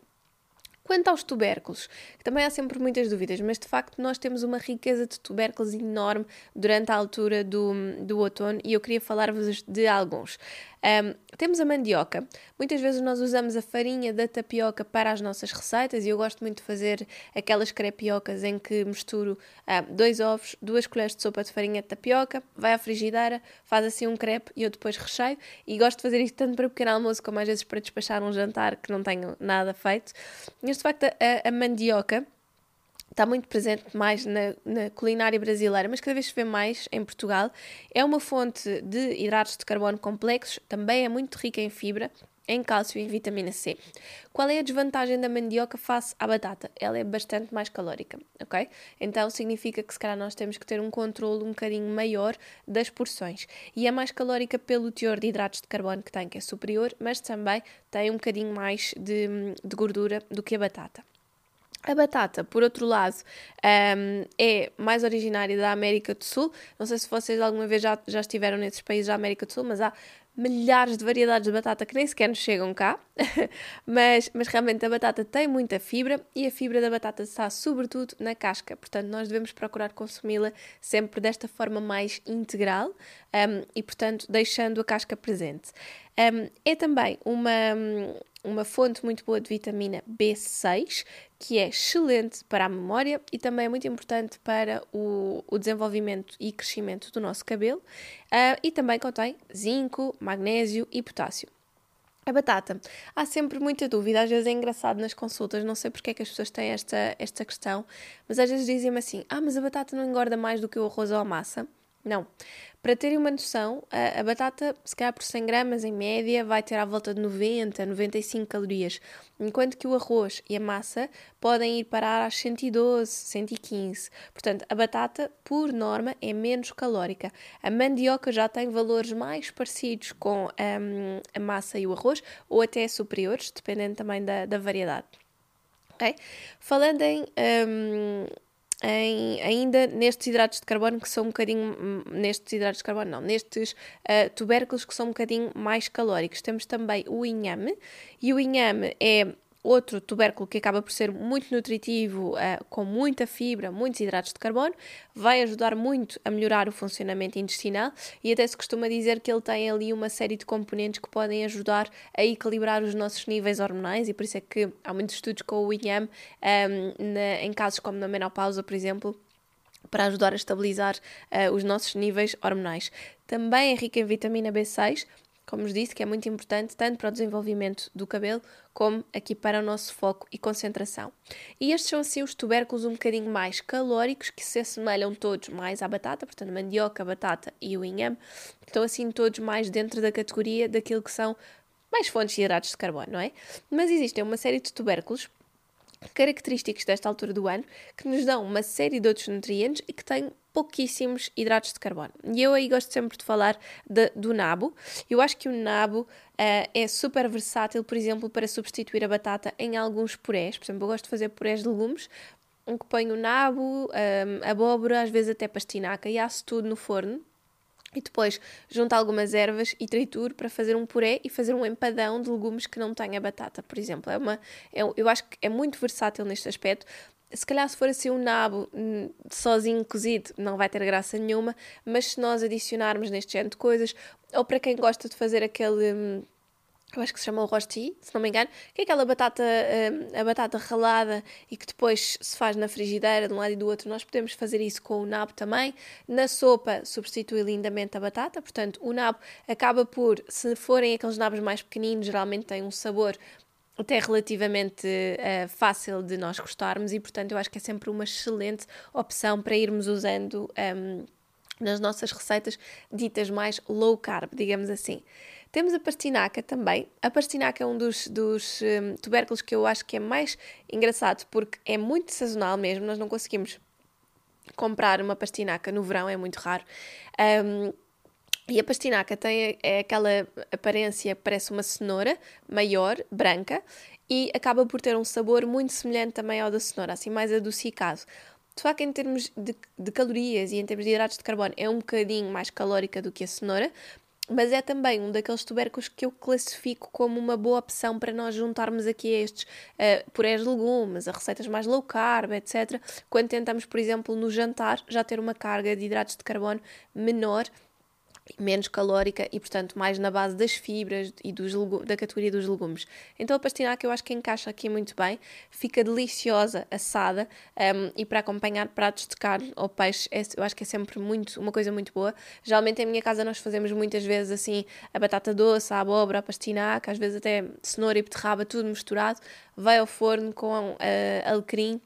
Quanto 0.83 1.07
aos 1.07 1.23
tubérculos, 1.23 1.89
também 2.23 2.43
há 2.43 2.49
sempre 2.49 2.77
muitas 2.77 3.09
dúvidas, 3.09 3.39
mas 3.39 3.57
de 3.57 3.67
facto 3.67 4.01
nós 4.01 4.17
temos 4.17 4.43
uma 4.43 4.57
riqueza 4.57 5.07
de 5.07 5.17
tubérculos 5.17 5.73
enorme 5.73 6.25
durante 6.53 6.91
a 6.91 6.95
altura 6.95 7.41
do, 7.41 7.73
do 8.01 8.19
outono 8.19 8.59
e 8.65 8.73
eu 8.73 8.81
queria 8.81 8.99
falar-vos 8.99 9.63
de 9.63 9.87
alguns. 9.87 10.37
Um, 10.83 11.15
temos 11.37 11.61
a 11.61 11.65
mandioca. 11.65 12.27
Muitas 12.59 12.81
vezes 12.81 12.99
nós 12.99 13.21
usamos 13.21 13.55
a 13.55 13.61
farinha 13.61 14.11
da 14.11 14.27
tapioca 14.27 14.83
para 14.83 15.13
as 15.13 15.21
nossas 15.21 15.53
receitas 15.53 16.05
e 16.05 16.09
eu 16.09 16.17
gosto 16.17 16.41
muito 16.41 16.57
de 16.57 16.63
fazer 16.63 17.07
aquelas 17.33 17.71
crepiocas 17.71 18.43
em 18.43 18.59
que 18.59 18.83
misturo 18.83 19.37
um, 19.65 19.95
dois 19.95 20.19
ovos, 20.19 20.57
duas 20.61 20.85
colheres 20.85 21.15
de 21.15 21.21
sopa 21.21 21.41
de 21.41 21.53
farinha 21.53 21.81
de 21.81 21.87
tapioca, 21.87 22.43
vai 22.53 22.73
à 22.73 22.77
frigideira, 22.77 23.41
faz 23.63 23.85
assim 23.85 24.07
um 24.07 24.17
crepe 24.17 24.51
e 24.57 24.63
eu 24.63 24.69
depois 24.69 24.97
recheio. 24.97 25.37
E 25.65 25.77
gosto 25.77 25.99
de 25.99 26.01
fazer 26.01 26.19
isto 26.19 26.35
tanto 26.35 26.57
para 26.57 26.67
pequeno 26.67 26.91
almoço 26.91 27.23
como 27.23 27.39
às 27.39 27.47
vezes 27.47 27.63
para 27.63 27.79
despachar 27.79 28.21
um 28.21 28.33
jantar 28.33 28.75
que 28.75 28.91
não 28.91 29.01
tenho 29.01 29.37
nada 29.39 29.73
feito. 29.73 30.11
Mas 30.73 30.77
de 30.77 30.83
facto 30.83 31.03
a, 31.03 31.47
a 31.47 31.51
mandioca 31.51 32.25
está 33.11 33.27
muito 33.27 33.47
presente 33.47 33.95
mais 33.95 34.25
na, 34.25 34.55
na, 34.65 34.89
culinária 34.89 35.39
brasileira, 35.39 35.87
mas 35.87 36.01
cada 36.01 36.15
vez 36.15 36.25
se 36.25 36.33
vê 36.33 36.43
mais 36.43 36.89
em 36.91 37.05
Portugal. 37.05 37.51
É 37.93 38.03
uma 38.03 38.19
fonte 38.19 38.81
de 38.81 39.23
hidratos 39.23 39.55
de 39.55 39.63
carbono 39.63 39.99
complexos, 39.99 40.59
também 40.67 41.05
é 41.05 41.09
muito 41.09 41.35
rica 41.35 41.61
em 41.61 41.69
fibra, 41.69 42.09
em 42.47 42.63
cálcio 42.63 42.99
e 42.99 43.07
vitamina 43.07 43.51
C. 43.51 43.77
Qual 44.31 44.49
é 44.49 44.59
a 44.59 44.61
desvantagem 44.61 45.19
da 45.19 45.29
mandioca 45.29 45.77
face 45.77 46.15
à 46.19 46.27
batata? 46.27 46.69
Ela 46.79 46.97
é 46.97 47.03
bastante 47.03 47.53
mais 47.53 47.69
calórica, 47.69 48.19
ok? 48.41 48.67
Então 48.99 49.29
significa 49.29 49.81
que 49.81 49.93
se 49.93 49.99
calhar 49.99 50.17
nós 50.17 50.35
temos 50.35 50.57
que 50.57 50.65
ter 50.65 50.81
um 50.81 50.89
controle 50.89 51.43
um 51.43 51.49
bocadinho 51.49 51.87
maior 51.93 52.35
das 52.67 52.89
porções. 52.89 53.47
E 53.75 53.87
é 53.87 53.91
mais 53.91 54.11
calórica 54.11 54.59
pelo 54.59 54.91
teor 54.91 55.19
de 55.19 55.27
hidratos 55.27 55.61
de 55.61 55.67
carbono 55.67 56.03
que 56.03 56.11
tem, 56.11 56.27
que 56.27 56.37
é 56.37 56.41
superior, 56.41 56.93
mas 56.99 57.21
também 57.21 57.61
tem 57.89 58.09
um 58.09 58.15
bocadinho 58.15 58.53
mais 58.53 58.93
de, 58.97 59.53
de 59.63 59.75
gordura 59.75 60.21
do 60.29 60.41
que 60.43 60.55
a 60.55 60.59
batata. 60.59 61.03
A 61.85 61.93
batata, 61.93 62.45
por 62.45 62.63
outro 62.63 62.85
lado, 62.85 63.15
um, 63.61 64.23
é 64.39 64.71
mais 64.77 65.03
originária 65.03 65.57
da 65.57 65.69
América 65.73 66.15
do 66.15 66.23
Sul. 66.23 66.49
Não 66.79 66.85
sei 66.85 66.97
se 66.97 67.09
vocês 67.09 67.41
alguma 67.41 67.67
vez 67.67 67.81
já, 67.81 67.99
já 68.07 68.21
estiveram 68.21 68.57
nesses 68.57 68.79
países 68.79 69.07
da 69.07 69.15
América 69.15 69.45
do 69.45 69.51
Sul, 69.51 69.65
mas 69.65 69.81
há 69.81 69.91
milhares 70.35 70.97
de 70.97 71.05
variedades 71.05 71.45
de 71.45 71.51
batata 71.51 71.85
que 71.85 71.93
nem 71.93 72.07
sequer 72.07 72.27
nos 72.27 72.39
chegam 72.39 72.73
cá. 72.73 72.99
mas, 73.85 74.29
mas 74.33 74.47
realmente 74.47 74.85
a 74.85 74.89
batata 74.89 75.23
tem 75.23 75.47
muita 75.47 75.79
fibra 75.79 76.19
e 76.35 76.47
a 76.47 76.51
fibra 76.51 76.81
da 76.81 76.89
batata 76.89 77.23
está 77.23 77.49
sobretudo 77.49 78.15
na 78.19 78.33
casca. 78.33 78.75
Portanto, 78.75 79.07
nós 79.07 79.27
devemos 79.27 79.51
procurar 79.51 79.93
consumi-la 79.93 80.51
sempre 80.81 81.21
desta 81.21 81.47
forma 81.47 81.79
mais 81.79 82.21
integral 82.25 82.89
um, 82.89 83.65
e, 83.75 83.83
portanto, 83.83 84.25
deixando 84.29 84.81
a 84.81 84.83
casca 84.83 85.15
presente. 85.15 85.71
Um, 86.17 86.49
é 86.65 86.75
também 86.75 87.19
uma 87.23 87.49
uma 88.43 88.65
fonte 88.65 89.03
muito 89.03 89.23
boa 89.23 89.39
de 89.39 89.49
vitamina 89.49 90.03
B6, 90.09 91.05
que 91.39 91.57
é 91.57 91.69
excelente 91.69 92.43
para 92.45 92.65
a 92.65 92.69
memória 92.69 93.21
e 93.31 93.37
também 93.37 93.65
é 93.65 93.69
muito 93.69 93.87
importante 93.87 94.39
para 94.39 94.83
o, 94.93 95.43
o 95.47 95.57
desenvolvimento 95.57 96.35
e 96.39 96.51
crescimento 96.51 97.11
do 97.11 97.19
nosso 97.19 97.45
cabelo. 97.45 97.79
Uh, 97.79 98.59
e 98.61 98.71
também 98.71 98.99
contém 98.99 99.35
zinco, 99.55 100.15
magnésio 100.19 100.87
e 100.91 101.01
potássio. 101.01 101.47
A 102.25 102.31
batata. 102.31 102.79
Há 103.13 103.25
sempre 103.25 103.59
muita 103.59 103.87
dúvida, 103.89 104.21
às 104.21 104.29
vezes 104.29 104.47
é 104.47 104.51
engraçado 104.51 104.99
nas 104.99 105.13
consultas, 105.13 105.63
não 105.65 105.75
sei 105.75 105.91
porque 105.91 106.11
é 106.11 106.13
que 106.13 106.21
as 106.21 106.29
pessoas 106.29 106.49
têm 106.49 106.69
esta, 106.69 107.15
esta 107.19 107.43
questão, 107.43 107.85
mas 108.29 108.39
às 108.39 108.49
vezes 108.49 108.65
dizem-me 108.65 108.97
assim: 108.97 109.25
ah, 109.27 109.41
mas 109.41 109.57
a 109.57 109.61
batata 109.61 109.95
não 109.95 110.05
engorda 110.05 110.37
mais 110.37 110.61
do 110.61 110.69
que 110.69 110.79
o 110.79 110.85
arroz 110.85 111.11
ou 111.11 111.17
a 111.17 111.25
massa? 111.25 111.67
Não. 112.03 112.27
Para 112.81 112.97
terem 112.97 113.17
uma 113.17 113.31
noção, 113.31 113.81
a, 113.89 114.19
a, 114.19 114.23
batata, 114.25 114.75
se 114.83 114.93
calhar 114.93 115.13
por 115.13 115.23
100 115.23 115.45
gramas 115.45 115.85
em 115.85 115.93
média, 115.93 116.43
vai 116.43 116.61
ter 116.61 116.75
à 116.75 116.83
volta 116.83 117.13
de 117.13 117.21
90, 117.21 117.85
95 117.85 118.45
calorias, 118.45 118.99
enquanto 119.39 119.77
que 119.77 119.87
o 119.87 119.95
arroz 119.95 120.43
e 120.49 120.57
a 120.57 120.59
massa 120.59 121.09
podem 121.39 121.79
ir 121.79 121.85
parar 121.85 122.25
às 122.25 122.35
112, 122.35 123.09
115. 123.09 124.09
Portanto, 124.33 124.65
a 124.67 124.75
batata, 124.75 125.31
por 125.45 125.71
norma, 125.71 126.13
é 126.21 126.33
menos 126.33 126.73
calórica. 126.73 127.31
A 127.61 127.71
mandioca 127.71 128.33
já 128.33 128.49
tem 128.49 128.69
valores 128.69 129.13
mais 129.13 129.49
parecidos 129.49 130.11
com 130.11 130.47
um, 130.47 131.21
a 131.33 131.39
massa 131.39 131.79
e 131.79 131.87
o 131.87 131.93
arroz, 131.93 132.21
ou 132.49 132.61
até 132.61 132.85
superiores, 132.89 133.49
dependendo 133.49 133.95
também 133.95 134.25
da, 134.25 134.45
da 134.45 134.57
variedade. 134.57 135.07
Okay? 135.93 136.15
Falando 136.59 137.01
em 137.01 137.21
um, 137.21 138.25
em, 138.83 139.41
ainda 139.41 139.87
nestes 139.87 140.27
hidratos 140.27 140.59
de 140.59 140.65
carbono 140.65 140.99
que 140.99 141.07
são 141.07 141.23
um 141.23 141.27
bocadinho, 141.27 141.77
hum, 141.79 142.03
nestes 142.11 142.51
hidratos 142.51 142.79
de 142.79 142.83
carbono 142.83 143.09
não, 143.09 143.21
nestes 143.21 143.71
uh, 143.71 144.29
tubérculos 144.35 144.83
que 144.83 144.93
são 144.93 145.07
um 145.07 145.09
bocadinho 145.09 145.51
mais 145.55 145.87
calóricos. 145.87 146.41
Temos 146.41 146.65
também 146.65 147.05
o 147.07 147.25
inhame, 147.25 147.77
e 148.21 148.33
o 148.33 148.39
inhame 148.39 148.95
é 148.99 149.33
outro 149.63 150.01
tubérculo 150.01 150.45
que 150.45 150.57
acaba 150.57 150.81
por 150.81 150.91
ser 150.91 151.11
muito 151.11 151.53
nutritivo, 151.53 152.33
uh, 152.33 152.63
com 152.69 152.83
muita 152.83 153.25
fibra, 153.25 153.71
muitos 153.71 154.01
hidratos 154.01 154.33
de 154.33 154.39
carbono, 154.39 154.75
vai 155.15 155.41
ajudar 155.41 155.75
muito 155.75 156.19
a 156.25 156.29
melhorar 156.29 156.67
o 156.67 156.71
funcionamento 156.71 157.39
intestinal 157.39 157.91
e 158.23 158.31
até 158.33 158.45
se 158.45 158.57
costuma 158.57 158.89
dizer 158.89 159.21
que 159.21 159.31
ele 159.31 159.41
tem 159.41 159.71
ali 159.71 159.93
uma 159.93 160.09
série 160.09 160.35
de 160.35 160.45
componentes 160.45 160.99
que 160.99 161.09
podem 161.09 161.45
ajudar 161.45 161.89
a 162.15 162.23
equilibrar 162.23 162.83
os 162.83 162.93
nossos 162.93 163.25
níveis 163.25 163.59
hormonais 163.59 164.09
e 164.09 164.13
por 164.13 164.23
isso 164.23 164.37
é 164.37 164.41
que 164.41 164.69
há 164.83 164.93
muitos 164.93 165.15
estudos 165.15 165.41
com 165.43 165.63
o 165.63 165.69
um, 165.69 165.71
ehm, 165.71 166.93
em 167.41 167.53
casos 167.53 167.79
como 167.79 167.97
na 167.97 168.07
menopausa, 168.07 168.61
por 168.61 168.73
exemplo, 168.73 169.17
para 169.89 170.05
ajudar 170.05 170.33
a 170.33 170.35
estabilizar 170.35 170.95
uh, 170.95 171.53
os 171.53 171.63
nossos 171.63 171.95
níveis 171.95 172.35
hormonais. 172.41 172.91
Também 173.27 173.73
é 173.73 173.75
rica 173.75 173.99
em 173.99 174.05
vitamina 174.05 174.51
B6, 174.51 175.05
como 175.53 175.65
vos 175.65 175.73
disse, 175.75 175.93
que 175.93 176.01
é 176.01 176.05
muito 176.07 176.27
importante 176.27 176.75
tanto 176.75 176.97
para 176.97 177.09
o 177.09 177.11
desenvolvimento 177.11 177.91
do 177.93 178.07
cabelo 178.07 178.41
como 178.73 179.05
aqui 179.13 179.35
para 179.35 179.59
o 179.59 179.61
nosso 179.61 179.93
foco 179.93 180.25
e 180.31 180.37
concentração. 180.39 181.13
E 181.59 181.71
estes 181.71 181.91
são 181.91 181.99
assim 181.99 182.23
os 182.23 182.33
tubérculos 182.33 182.85
um 182.85 182.93
bocadinho 182.93 183.29
mais 183.29 183.61
calóricos, 183.61 184.31
que 184.31 184.43
se 184.43 184.57
assemelham 184.57 185.13
todos 185.13 185.49
mais 185.49 185.83
à 185.83 185.87
batata, 185.87 186.25
portanto, 186.25 186.51
mandioca, 186.51 187.05
batata 187.05 187.53
e 187.61 187.77
o 187.77 187.85
inhame, 187.85 188.17
estão 188.65 188.81
assim 188.81 189.11
todos 189.11 189.37
mais 189.37 189.69
dentro 189.69 190.01
da 190.01 190.11
categoria 190.11 190.67
daquilo 190.67 191.03
que 191.03 191.11
são 191.11 191.35
mais 191.91 192.07
fontes 192.07 192.33
de 192.33 192.41
hidratos 192.41 192.71
de 192.71 192.77
carbono, 192.77 193.11
não 193.11 193.19
é? 193.19 193.31
Mas 193.69 193.91
existem 193.91 194.23
uma 194.23 194.37
série 194.37 194.59
de 194.59 194.73
tubérculos 194.73 195.29
característicos 196.15 196.83
desta 196.83 197.07
altura 197.07 197.31
do 197.31 197.47
ano 197.47 197.63
que 197.95 198.07
nos 198.07 198.25
dão 198.25 198.43
uma 198.43 198.63
série 198.63 198.99
de 198.99 199.07
outros 199.07 199.27
nutrientes 199.27 199.83
e 199.87 199.93
que 199.93 200.03
têm 200.03 200.31
pouquíssimos 200.53 201.31
hidratos 201.35 201.73
de 201.73 201.79
carbono. 201.79 202.13
E 202.23 202.41
eu 202.41 202.53
aí 202.53 202.69
gosto 202.69 202.91
sempre 202.93 203.17
de 203.17 203.25
falar 203.25 203.59
de, 203.89 204.11
do 204.15 204.33
nabo. 204.33 204.73
Eu 205.09 205.19
acho 205.19 205.35
que 205.35 205.49
o 205.49 205.51
nabo 205.51 206.01
uh, 206.01 206.69
é 206.73 206.87
super 206.87 207.27
versátil, 207.27 207.83
por 207.83 207.97
exemplo, 207.97 208.29
para 208.29 208.47
substituir 208.47 209.03
a 209.03 209.07
batata 209.07 209.53
em 209.57 209.75
alguns 209.75 210.15
purés. 210.15 210.57
Por 210.57 210.65
exemplo, 210.65 210.83
eu 210.83 210.87
gosto 210.87 211.05
de 211.05 211.09
fazer 211.09 211.29
purés 211.29 211.63
de 211.63 211.67
legumes, 211.67 212.07
em 212.67 212.77
que 212.77 212.85
ponho 212.85 213.17
nabo, 213.17 213.61
um, 213.61 213.87
eh, 213.93 214.39
abóbora, 214.49 215.01
às 215.01 215.09
vezes 215.09 215.31
até 215.31 215.49
pastinaca, 215.49 216.09
e 216.09 216.17
aço 216.17 216.45
tudo 216.45 216.67
no 216.69 216.77
forno. 216.77 217.21
E 217.95 218.01
depois 218.01 218.39
junto 218.69 218.93
algumas 218.93 219.33
ervas 219.33 219.75
e 219.79 219.87
trituro 219.87 220.33
para 220.33 220.49
fazer 220.49 220.75
um 220.75 220.85
puré 220.85 221.19
e 221.23 221.29
fazer 221.29 221.53
um 221.53 221.65
empadão 221.65 222.21
de 222.21 222.29
legumes 222.29 222.65
que 222.65 222.79
não 222.79 222.93
tenha 222.93 223.19
batata, 223.21 223.61
por 223.61 223.77
exemplo. 223.77 224.11
É 224.11 224.17
uma, 224.17 224.39
é, 224.73 224.81
eu 224.95 225.07
acho 225.07 225.23
que 225.25 225.37
é 225.41 225.49
muito 225.49 225.77
versátil 225.79 226.25
neste 226.25 226.49
aspecto 226.49 226.85
se 227.33 227.45
calhar 227.45 227.67
se 227.67 227.75
for 227.75 227.89
assim 227.89 228.09
um 228.09 228.21
nabo 228.21 228.69
hum, 228.73 229.09
sozinho 229.31 229.83
cozido 229.83 230.31
não 230.37 230.57
vai 230.57 230.69
ter 230.69 230.83
graça 230.85 231.17
nenhuma, 231.17 231.55
mas 231.85 232.11
se 232.11 232.19
nós 232.21 232.43
adicionarmos 232.43 233.09
neste 233.09 233.33
género 233.33 233.49
de 233.51 233.57
coisas, 233.57 233.95
ou 234.33 234.45
para 234.45 234.59
quem 234.59 234.75
gosta 234.75 235.09
de 235.09 235.15
fazer 235.15 235.43
aquele, 235.43 235.93
hum, 235.93 236.23
eu 236.95 237.01
acho 237.01 237.11
que 237.11 237.19
se 237.19 237.25
chama 237.25 237.41
o 237.41 237.45
rosti, 237.45 237.95
se 238.01 238.13
não 238.13 238.21
me 238.21 238.29
engano, 238.29 238.49
que 238.73 238.81
é 238.81 238.83
aquela 238.83 239.03
batata, 239.03 239.43
hum, 239.43 240.19
a 240.19 240.23
batata 240.23 240.57
ralada 240.57 241.23
e 241.49 241.57
que 241.57 241.65
depois 241.65 242.17
se 242.21 242.37
faz 242.37 242.55
na 242.55 242.67
frigideira 242.67 243.27
de 243.27 243.33
um 243.33 243.37
lado 243.37 243.51
e 243.51 243.55
do 243.55 243.65
outro. 243.65 243.89
Nós 243.89 244.03
podemos 244.03 244.33
fazer 244.33 244.61
isso 244.61 244.81
com 244.81 245.01
o 245.01 245.05
nabo 245.05 245.33
também. 245.33 245.73
Na 246.07 246.27
sopa 246.27 246.85
substitui 246.85 247.41
lindamente 247.41 247.97
a 247.97 247.99
batata, 247.99 248.41
portanto 248.41 248.79
o 248.81 248.93
nabo 248.93 249.17
acaba 249.47 249.85
por, 249.85 250.23
se 250.29 250.55
forem 250.55 250.93
aqueles 250.93 251.17
nabos 251.17 251.39
mais 251.39 251.61
pequeninos, 251.61 252.05
geralmente 252.05 252.45
tem 252.45 252.61
um 252.61 252.71
sabor 252.71 253.17
até 253.77 253.99
relativamente 253.99 254.87
uh, 254.87 255.47
fácil 255.49 256.03
de 256.03 256.17
nós 256.17 256.39
gostarmos 256.39 256.93
e 256.93 256.99
portanto 256.99 257.31
eu 257.31 257.37
acho 257.37 257.49
que 257.49 257.57
é 257.57 257.61
sempre 257.61 257.89
uma 257.89 258.03
excelente 258.03 258.65
opção 258.93 259.41
para 259.41 259.55
irmos 259.55 259.87
usando 259.87 260.49
um, 260.75 261.05
nas 261.59 261.79
nossas 261.79 262.11
receitas 262.11 262.59
ditas 262.91 263.29
mais 263.29 263.59
low 263.67 263.97
carb, 263.97 264.29
digamos 264.33 264.69
assim. 264.69 265.01
Temos 265.51 265.73
a 265.73 265.79
pastinaca 265.79 266.41
também. 266.41 266.87
A 266.99 267.11
pastinaca 267.11 267.63
é 267.63 267.67
um 267.67 267.77
dos, 267.77 268.07
dos 268.07 268.61
um, 268.61 268.95
tubérculos 268.95 269.41
que 269.41 269.53
eu 269.53 269.67
acho 269.67 269.85
que 269.85 269.97
é 269.97 269.99
mais 269.99 270.37
engraçado 270.71 271.25
porque 271.29 271.59
é 271.65 271.77
muito 271.77 272.11
sazonal 272.11 272.57
mesmo. 272.57 272.85
Nós 272.85 272.97
não 272.97 273.07
conseguimos 273.07 273.59
comprar 274.55 274.99
uma 274.99 275.15
pastinaca 275.15 275.71
no 275.71 275.83
verão, 275.83 276.09
é 276.09 276.17
muito 276.17 276.37
raro. 276.37 276.63
Um, 277.45 277.73
e 278.53 278.59
a 278.59 278.63
pastinaca 278.63 279.17
tem 279.17 279.57
é 279.63 279.79
aquela 279.79 280.27
aparência, 280.51 281.15
parece 281.15 281.51
uma 281.51 281.63
cenoura 281.63 282.15
maior, 282.47 283.03
branca, 283.11 283.63
e 284.07 284.29
acaba 284.31 284.63
por 284.63 284.79
ter 284.79 284.95
um 284.95 285.03
sabor 285.03 285.43
muito 285.47 285.73
semelhante 285.73 286.13
também 286.13 286.39
ao 286.39 286.51
da 286.51 286.59
cenoura, 286.59 286.93
assim 286.93 287.09
mais 287.09 287.33
adocicado. 287.33 288.01
De 288.55 288.61
facto, 288.61 288.81
em 288.81 288.93
termos 288.93 289.31
de, 289.35 289.55
de, 289.75 289.91
calorias 289.91 290.51
e 290.51 290.57
em 290.57 290.65
termos 290.67 290.85
de 290.85 290.91
hidratos 290.91 291.17
de 291.17 291.23
carbono, 291.23 291.51
é 291.57 291.67
um 291.67 291.79
bocadinho 291.79 292.31
mais 292.31 292.51
calórica 292.51 293.01
do 293.01 293.11
que 293.11 293.23
a 293.23 293.27
cenoura, 293.27 293.71
mas 294.29 294.51
é 294.51 294.61
também 294.61 295.01
um 295.01 295.11
daqueles 295.11 295.43
tubérculos 295.43 295.89
que 295.89 296.05
eu 296.05 296.11
classifico 296.11 296.89
como 296.91 297.19
uma 297.19 297.35
boa 297.35 297.57
opção 297.57 297.97
para 297.97 298.13
nós 298.13 298.35
juntarmos 298.35 298.85
aqui 298.85 299.07
estes 299.07 299.45
uh, 299.45 300.11
purés 300.11 300.41
de 300.41 300.47
legumes, 300.47 301.07
a 301.07 301.11
receitas 301.11 301.47
mais 301.47 301.65
low 301.65 301.81
carb, 301.81 302.33
etc. 302.33 302.79
Quando 303.09 303.29
tentamos, 303.29 303.65
por 303.65 303.79
exemplo, 303.79 304.15
no 304.15 304.29
jantar, 304.29 304.79
já 304.87 305.03
ter 305.03 305.19
uma 305.19 305.33
carga 305.33 305.75
de 305.75 305.85
hidratos 305.85 306.15
de 306.15 306.23
carbono 306.23 306.61
menor 306.93 307.45
menos 308.39 308.67
calórica 308.67 309.27
e, 309.31 309.39
portanto, 309.39 309.77
mais 309.77 309.99
na 309.99 310.09
base 310.09 310.35
das 310.35 310.53
fibras 310.53 311.13
e 311.23 311.31
dos 311.31 311.53
da 311.85 311.97
categoria 311.97 312.31
dos 312.31 312.47
legumes. 312.47 312.87
Então, 313.19 313.35
a 313.35 313.39
pastinaca 313.39 313.85
eu 313.85 313.91
acho 313.91 314.03
que 314.03 314.13
encaixa 314.13 314.49
aqui 314.49 314.69
muito 314.69 314.95
bem, 314.95 315.19
fica 315.49 315.83
deliciosa 315.83 316.65
assada 316.71 317.27
um, 317.57 317.91
e 317.95 318.05
para 318.05 318.19
acompanhar 318.19 318.67
pratos 318.69 319.07
de 319.07 319.15
carne 319.15 319.51
ou 319.55 319.67
peixe, 319.67 320.07
é, 320.11 320.21
eu 320.37 320.43
acho 320.43 320.55
que 320.55 320.63
é 320.63 320.65
sempre 320.65 320.99
muito, 320.99 321.39
uma 321.39 321.51
coisa 321.51 321.71
muito 321.71 321.91
boa. 321.93 322.13
Geralmente, 322.43 322.81
em 322.81 322.85
minha 322.85 323.01
casa, 323.01 323.23
nós 323.23 323.37
fazemos 323.37 323.71
muitas 323.71 324.03
vezes 324.05 324.31
assim 324.31 324.65
a 324.93 324.99
batata 324.99 325.33
doce, 325.33 325.73
a 325.73 325.79
abóbora, 325.79 326.19
a 326.19 326.21
pastinaca, 326.21 326.91
às 326.91 326.97
vezes 326.97 327.17
até 327.17 327.45
cenoura 327.61 327.99
e 327.99 328.01
beterraba, 328.01 328.45
tudo 328.45 328.67
misturado, 328.67 329.19
vai 329.55 329.79
ao 329.79 329.85
forno 329.85 330.33
com 330.33 330.71
uh, 330.71 330.77
alecrim 331.25 331.81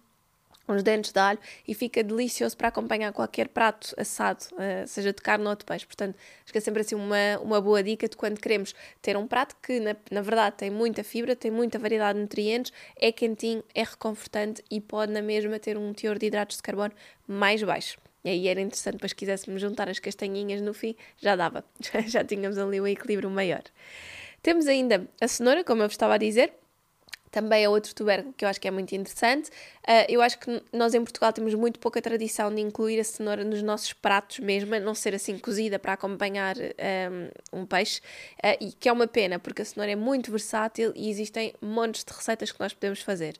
uns 0.68 0.84
dentes 0.84 1.12
de 1.12 1.20
alho 1.20 1.40
e 1.68 1.74
fica 1.74 2.04
delicioso 2.04 2.58
para 2.58 2.68
acompanhar 2.68 3.12
qualquer 3.14 3.48
prato 3.48 3.94
assado, 3.98 4.46
uh, 4.54 4.88
seja 4.88 5.14
de 5.14 5.22
carne 5.22 5.48
ou 5.48 5.56
de 5.56 5.66
peixe. 5.66 5.86
Portanto, 5.86 6.16
acho 6.44 6.52
que 6.52 6.58
é 6.58 6.62
sempre 6.62 6.82
assim 6.82 6.96
uma, 6.96 7.40
uma 7.42 7.62
boa 7.62 7.82
dica 7.82 8.08
de 8.08 8.18
quando 8.18 8.40
queremos 8.40 8.76
ter 9.02 9.16
um 9.18 9.28
prato 9.28 9.56
que, 9.62 9.80
na, 9.80 9.96
na 10.12 10.22
verdade, 10.22 10.58
tem 10.58 10.70
muita 10.70 11.04
fibra, 11.04 11.36
tem 11.36 11.52
muita 11.52 11.80
variedade 11.80 12.18
de 12.18 12.22
nutrientes, 12.24 12.74
é 13.00 13.12
quentinho, 13.12 13.64
é 13.74 13.84
reconfortante 13.84 14.64
e 14.70 14.82
pode, 14.82 15.12
na 15.12 15.22
mesma, 15.22 15.60
ter 15.60 15.78
um 15.78 15.94
teor 15.94 16.18
de 16.18 16.26
hidratos 16.28 16.58
de 16.58 16.64
carbono 16.64 16.94
mais 17.28 17.64
baixo. 17.64 17.98
E 18.24 18.30
aí 18.30 18.48
era 18.48 18.60
interessante, 18.60 18.96
depois 18.96 19.14
quiséssemos 19.14 19.62
juntar 19.62 19.88
as 19.88 20.00
castanhinhas 20.00 20.62
no 20.62 20.74
fim, 20.74 20.96
já 21.18 21.36
dava, 21.36 21.64
já 22.08 22.24
tínhamos 22.24 22.58
ali 22.58 22.82
um 22.82 22.88
equilíbrio 22.88 23.30
maior. 23.30 23.64
Temos 24.42 24.68
ainda 24.68 25.08
a 25.22 25.28
cenoura, 25.28 25.64
como 25.64 25.82
eu 25.82 25.88
vos 25.88 25.94
estava 25.94 26.16
a 26.16 26.18
dizer, 26.18 26.54
também 27.38 27.64
é 27.64 27.70
outro 27.70 27.94
tubérculo 27.94 28.34
que 28.34 28.44
eu 28.44 28.50
acho 28.50 28.60
que 28.60 28.68
é 28.68 28.72
muito 28.72 28.96
interessante. 28.96 29.50
Uh, 29.84 30.10
eu 30.10 30.24
acho 30.24 30.40
que 30.40 30.64
nós 30.74 30.96
em 30.96 31.04
Portugal 31.04 31.32
temos 31.32 31.54
muito 31.54 31.80
pouca 31.80 32.02
tradição 32.02 32.54
de 32.54 32.60
incluir 32.62 33.00
a 33.00 33.04
cenoura 33.04 33.44
nos 33.44 33.62
nossos 33.62 33.94
pratos 33.94 34.40
mesmo, 34.40 34.74
a 34.74 34.80
não 34.80 34.96
ser 34.96 35.14
assim 35.14 35.38
cozida 35.38 35.78
para 35.78 35.94
acompanhar 35.94 36.56
um, 37.54 37.60
um 37.62 37.66
peixe, 37.66 38.02
uh, 38.44 38.58
e 38.60 38.72
que 38.72 38.90
é 38.90 38.92
uma 38.92 39.06
pena, 39.06 39.38
porque 39.38 39.62
a 39.62 39.66
cenoura 39.66 39.92
é 39.92 39.96
muito 39.96 40.32
versátil 40.32 40.92
e 40.96 41.12
existem 41.12 41.54
montes 41.62 42.04
de 42.04 42.12
receitas 42.12 42.52
que 42.52 42.60
nós 42.60 42.74
podemos 42.74 43.02
fazer. 43.02 43.38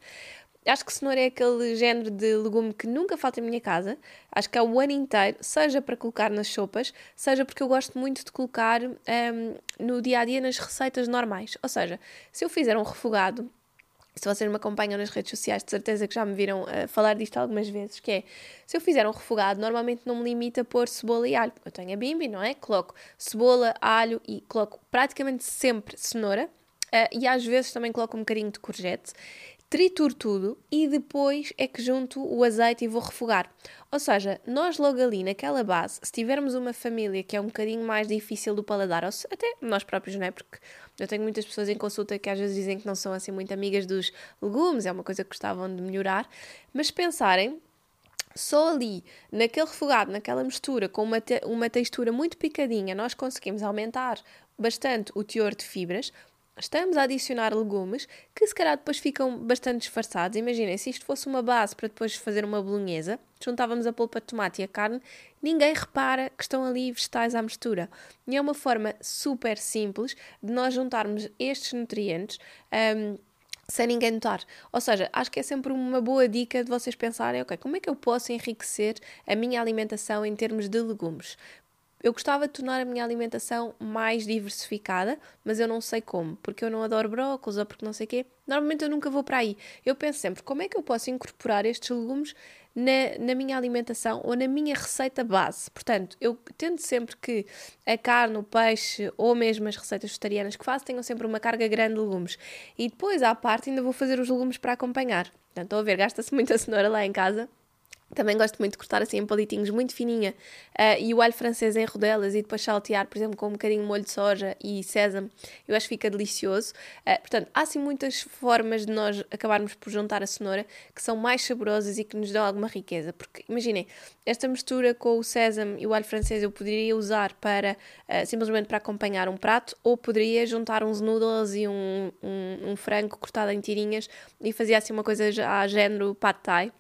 Acho 0.68 0.86
que 0.86 0.94
cenoura 0.94 1.20
é 1.22 1.26
aquele 1.26 1.76
género 1.76 2.12
de 2.12 2.36
legume 2.36 2.74
que 2.74 2.86
nunca 2.86 3.18
falta 3.18 3.40
em 3.40 3.44
minha 3.44 3.62
casa. 3.62 3.98
Acho 4.30 4.50
que 4.50 4.58
é 4.58 4.62
o 4.62 4.80
ano 4.80 4.92
inteiro, 4.92 5.38
seja 5.40 5.82
para 5.82 5.96
colocar 5.96 6.30
nas 6.30 6.50
sopas, 6.50 6.94
seja 7.16 7.46
porque 7.46 7.64
eu 7.64 7.70
gosto 7.70 7.98
muito 7.98 8.24
de 8.24 8.32
colocar 8.32 8.82
um, 8.84 9.56
no 9.80 10.02
dia 10.02 10.20
a 10.20 10.26
dia 10.26 10.42
nas 10.42 10.60
receitas 10.60 11.08
normais. 11.08 11.58
Ou 11.64 11.70
seja, 11.70 11.98
se 12.34 12.44
eu 12.44 12.50
fizer 12.50 12.78
um 12.78 12.84
refogado 12.84 13.50
se 14.18 14.28
vocês 14.28 14.50
me 14.50 14.56
acompanham 14.56 14.98
nas 14.98 15.10
redes 15.10 15.32
sociais, 15.32 15.64
de 15.64 15.72
certeza 15.72 16.08
que 16.08 16.16
já 16.16 16.26
me 16.26 16.34
viram 16.34 16.64
uh, 16.64 16.88
falar 16.88 17.14
disto 17.14 17.38
algumas 17.38 17.68
vezes, 17.70 18.00
que 18.00 18.12
é, 18.12 18.24
se 18.66 18.76
eu 18.78 18.82
fizer 18.82 19.08
um 19.08 19.12
refogado, 19.12 19.60
normalmente 19.60 20.02
não 20.06 20.16
me 20.16 20.24
limita 20.24 20.62
a 20.62 20.66
pôr 20.66 20.88
cebola 20.88 21.28
e 21.28 21.36
alho. 21.36 21.54
Eu 21.64 21.72
tenho 21.72 21.94
a 21.94 21.96
bimbi, 21.96 22.28
não 22.28 22.42
é? 22.42 22.54
Coloco 22.54 22.96
cebola, 23.18 23.74
alho 23.82 24.22
e 24.28 24.42
coloco 24.42 24.80
praticamente 24.92 25.44
sempre 25.44 25.98
cenoura. 25.98 26.50
Uh, 26.88 27.20
e 27.20 27.28
às 27.28 27.46
vezes 27.46 27.72
também 27.72 27.92
coloco 27.92 28.16
um 28.16 28.22
bocadinho 28.22 28.50
de 28.50 28.60
courgette 28.60 29.12
trituro 29.70 30.14
tudo 30.14 30.58
e 30.72 30.88
depois 30.88 31.52
é 31.58 31.68
que 31.68 31.82
junto 31.82 32.24
o 32.24 32.44
azeite 32.44 32.86
e 32.86 32.88
vou 32.88 33.02
refogar. 33.02 33.52
Ou 33.92 34.00
seja, 34.00 34.40
nós 34.48 34.78
logo 34.78 35.02
ali 35.02 35.24
naquela 35.24 35.64
base, 35.64 36.00
se 36.02 36.12
tivermos 36.12 36.56
uma 36.56 36.74
família 36.74 37.24
que 37.24 37.36
é 37.36 37.42
um 37.42 37.48
bocadinho 37.48 37.86
mais 37.86 38.08
difícil 38.08 38.56
do 38.56 38.64
paladar, 38.64 39.04
ou 39.04 39.12
se, 39.12 39.28
até 39.32 39.56
nós 39.62 39.84
próprios, 39.84 40.16
não 40.16 40.26
é? 40.26 40.32
Porque 40.32 40.58
eu 41.00 41.08
tenho 41.08 41.22
muitas 41.22 41.46
pessoas 41.46 41.70
em 41.70 41.76
consulta 41.76 42.18
que 42.18 42.30
às 42.30 42.40
vezes 42.40 42.56
dizem 42.56 42.80
que 42.80 42.88
não 42.88 42.96
são 42.96 43.12
assim 43.14 43.32
muito 43.32 43.54
amigas 43.54 43.86
dos 43.86 44.12
legumes, 44.42 44.86
é 44.86 44.92
uma 44.92 45.04
coisa 45.04 45.24
que 45.24 45.30
gostavam 45.30 45.74
de 45.74 45.82
melhorar, 45.82 46.30
mas 46.74 46.90
pensarem 46.90 47.62
só 48.36 48.70
ali, 48.70 49.04
naquele 49.32 49.66
refogado, 49.66 50.12
naquela 50.12 50.44
mistura, 50.44 50.88
com 50.88 51.04
uma, 51.04 51.20
te 51.20 51.42
uma 51.44 51.70
textura 51.70 52.12
muito 52.12 52.38
picadinha, 52.38 52.94
nós 52.94 53.14
conseguimos 53.14 53.64
aumentar 53.64 54.22
bastante 54.58 55.12
o 55.16 55.24
teor 55.24 55.56
de 55.56 55.66
fibras, 55.66 56.12
estamos 56.60 56.98
a 56.98 57.04
adicionar 57.04 57.56
legumes 57.56 58.08
que 58.34 58.46
se 58.46 58.54
calhar 58.54 58.78
depois 58.78 58.98
ficam 58.98 59.38
bastante 59.38 59.82
disfarçados. 59.82 60.38
Imaginem, 60.38 60.78
se 60.78 60.90
isto 60.90 61.06
fosse 61.06 61.28
uma 61.28 61.42
base 61.42 61.76
para 61.76 61.88
depois 61.88 62.16
fazer 62.16 62.44
uma 62.44 62.62
bolonhesa, 62.62 63.20
juntávamos 63.44 63.86
a 63.86 63.94
polpa 63.94 64.20
de 64.20 64.28
tomate 64.28 64.62
e 64.62 64.66
a 64.66 64.68
carne, 64.68 65.02
ninguém 65.42 65.74
repara 65.74 66.30
que 66.30 66.44
estão 66.44 66.66
ali 66.66 66.92
vegetais 66.92 67.36
à 67.36 67.42
mistura. 67.42 67.90
E 68.28 68.36
é 68.36 68.42
uma 68.42 68.54
forma 68.54 68.96
super 69.02 69.58
simples 69.58 70.16
de 70.42 70.52
nós 70.52 70.74
juntarmos 70.74 71.30
estes 71.40 71.74
nutrientes. 71.74 72.40
Um, 72.96 73.18
sem 73.70 73.86
ninguém 73.86 74.12
notar. 74.12 74.42
Ou 74.72 74.80
seja, 74.80 75.10
acho 75.12 75.30
que 75.30 75.40
é 75.40 75.44
sempre 75.44 75.74
uma 75.74 76.00
boa 76.00 76.28
dica 76.28 76.64
de 76.64 76.70
vocês 76.70 76.96
pensarem, 76.96 77.42
ok, 77.42 77.58
como 77.58 77.76
é 77.76 77.80
que 77.80 77.90
eu 77.90 77.96
posso 77.96 78.32
enriquecer 78.32 78.96
a 79.28 79.36
minha 79.36 79.60
alimentação 79.60 80.26
em 80.26 80.36
termos 80.36 80.70
de 80.70 80.80
legumes? 80.82 81.38
Eu 82.02 82.14
gostava 82.14 82.48
de 82.48 82.54
tornar 82.54 82.80
a 82.80 82.86
minha 82.86 83.04
alimentação 83.04 83.74
mais 83.80 84.26
diversificada, 84.26 85.20
mas 85.44 85.60
eu 85.60 85.68
não 85.68 85.82
sei 85.82 86.00
como, 86.00 86.36
porque 86.38 86.64
eu 86.64 86.70
não 86.70 86.84
adoro 86.84 87.10
brócolis 87.10 87.58
ou 87.58 87.66
porque 87.66 87.84
não 87.84 87.92
sei 87.92 88.06
o 88.06 88.08
quê. 88.08 88.26
Normalmente 88.46 88.84
eu 88.84 88.90
nunca 88.90 89.10
vou 89.10 89.24
para 89.24 89.38
aí. 89.38 89.58
Eu 89.86 89.96
penso 89.96 90.20
sempre, 90.20 90.44
como 90.44 90.62
é 90.62 90.68
que 90.68 90.78
eu 90.78 90.84
posso 90.84 91.10
incorporar 91.10 91.66
estes 91.66 91.90
legumes 91.90 92.36
na, 92.76 93.18
na 93.20 93.34
minha 93.34 93.58
alimentação 93.58 94.22
ou 94.24 94.36
na 94.36 94.48
minha 94.48 94.76
receita 94.76 95.24
base? 95.24 95.72
Portanto, 95.72 96.16
eu 96.22 96.38
tento 96.56 96.82
sempre 96.82 97.18
que 97.18 97.48
a 97.86 97.98
carne, 97.98 98.38
o 98.38 98.44
peixe 98.44 99.12
ou 99.18 99.34
mesmo 99.34 99.68
as 99.68 99.76
receitas 99.76 100.12
vegetarianas 100.12 100.56
que 100.56 100.64
faço 100.64 100.86
tenham 100.86 101.02
sempre 101.02 101.26
uma 101.26 101.40
carga 101.40 101.68
grande 101.68 101.96
de 101.96 102.00
legumes. 102.00 102.38
E 102.78 102.88
depois, 102.90 103.24
à 103.24 103.34
parte, 103.34 103.72
ainda 103.72 103.82
vou 103.82 103.92
fazer 103.92 104.20
os 104.20 104.30
legumes 104.30 104.58
para 104.58 104.74
acompanhar. 104.74 105.32
Portanto, 105.48 105.64
estou 105.66 105.80
a 105.80 105.84
ver, 105.84 105.98
gasta-se 105.98 106.32
muita 106.34 106.58
cenoura 106.60 106.88
lá 106.88 107.04
em 107.04 107.12
casa 107.12 107.50
também 108.16 108.38
gosto 108.38 108.58
muito 108.60 108.74
de 108.74 108.78
cortar 108.78 109.02
assim 109.02 109.18
em 109.18 109.26
palitinhos 109.26 109.70
muito 109.70 109.94
fininha 109.94 110.34
uh, 110.80 111.00
e 111.00 111.14
o 111.14 111.22
alho 111.22 111.34
francês 111.34 111.76
em 111.76 111.86
rodelas 111.86 112.36
e 112.36 112.42
depois 112.42 112.62
saltear, 112.62 113.06
por 113.06 113.18
exemplo, 113.18 113.36
com 113.36 113.48
um 113.48 113.52
bocadinho 113.52 113.82
de 113.82 113.88
molho 113.88 114.04
de 114.04 114.12
soja 114.12 114.56
e 114.64 114.82
sésamo. 114.84 115.30
Eu 115.68 115.76
acho 115.76 115.88
que 115.88 115.96
fica 115.96 116.10
delicioso. 116.10 116.74
Uh, 117.06 117.20
portanto, 117.20 117.50
há 117.54 117.62
assim 117.62 117.80
muitas 117.80 118.22
formas 118.22 118.86
de 118.86 118.92
nós 118.92 119.24
acabarmos 119.30 119.74
por 119.74 119.90
juntar 119.90 120.24
a 120.24 120.28
cenoura 120.28 120.66
que 120.96 121.02
são 121.02 121.18
mais 121.18 121.44
saborosas 121.44 121.98
e 121.98 122.04
que 122.04 122.16
nos 122.16 122.32
dão 122.32 122.46
alguma 122.46 122.68
riqueza. 122.68 123.12
Porque 123.12 123.44
imaginem, 123.50 123.86
esta 124.26 124.48
mistura 124.48 124.94
com 124.94 125.20
o 125.20 125.24
sésamo 125.24 125.78
e 125.78 125.86
o 125.86 125.94
alho 125.94 126.06
francês 126.06 126.44
eu 126.44 126.52
poderia 126.52 126.96
usar 126.96 127.34
para 127.34 127.76
uh, 128.08 128.26
simplesmente 128.26 128.68
para 128.68 128.78
acompanhar 128.78 129.28
um 129.28 129.36
prato 129.36 129.76
ou 129.84 129.98
poderia 129.98 130.46
juntar 130.48 130.82
uns 130.84 131.02
noodles 131.02 131.54
e 131.56 131.68
um, 131.68 132.12
um, 132.24 132.72
um 132.72 132.76
frango 132.78 133.18
cortado 133.18 133.52
em 133.52 133.60
tirinhas 133.60 134.10
e 134.40 134.54
fazer 134.54 134.76
assim 134.76 134.94
uma 134.94 135.04
coisa 135.04 135.26
a 135.46 135.68
género 135.68 136.16
pad 136.16 136.40
thai 136.42 136.72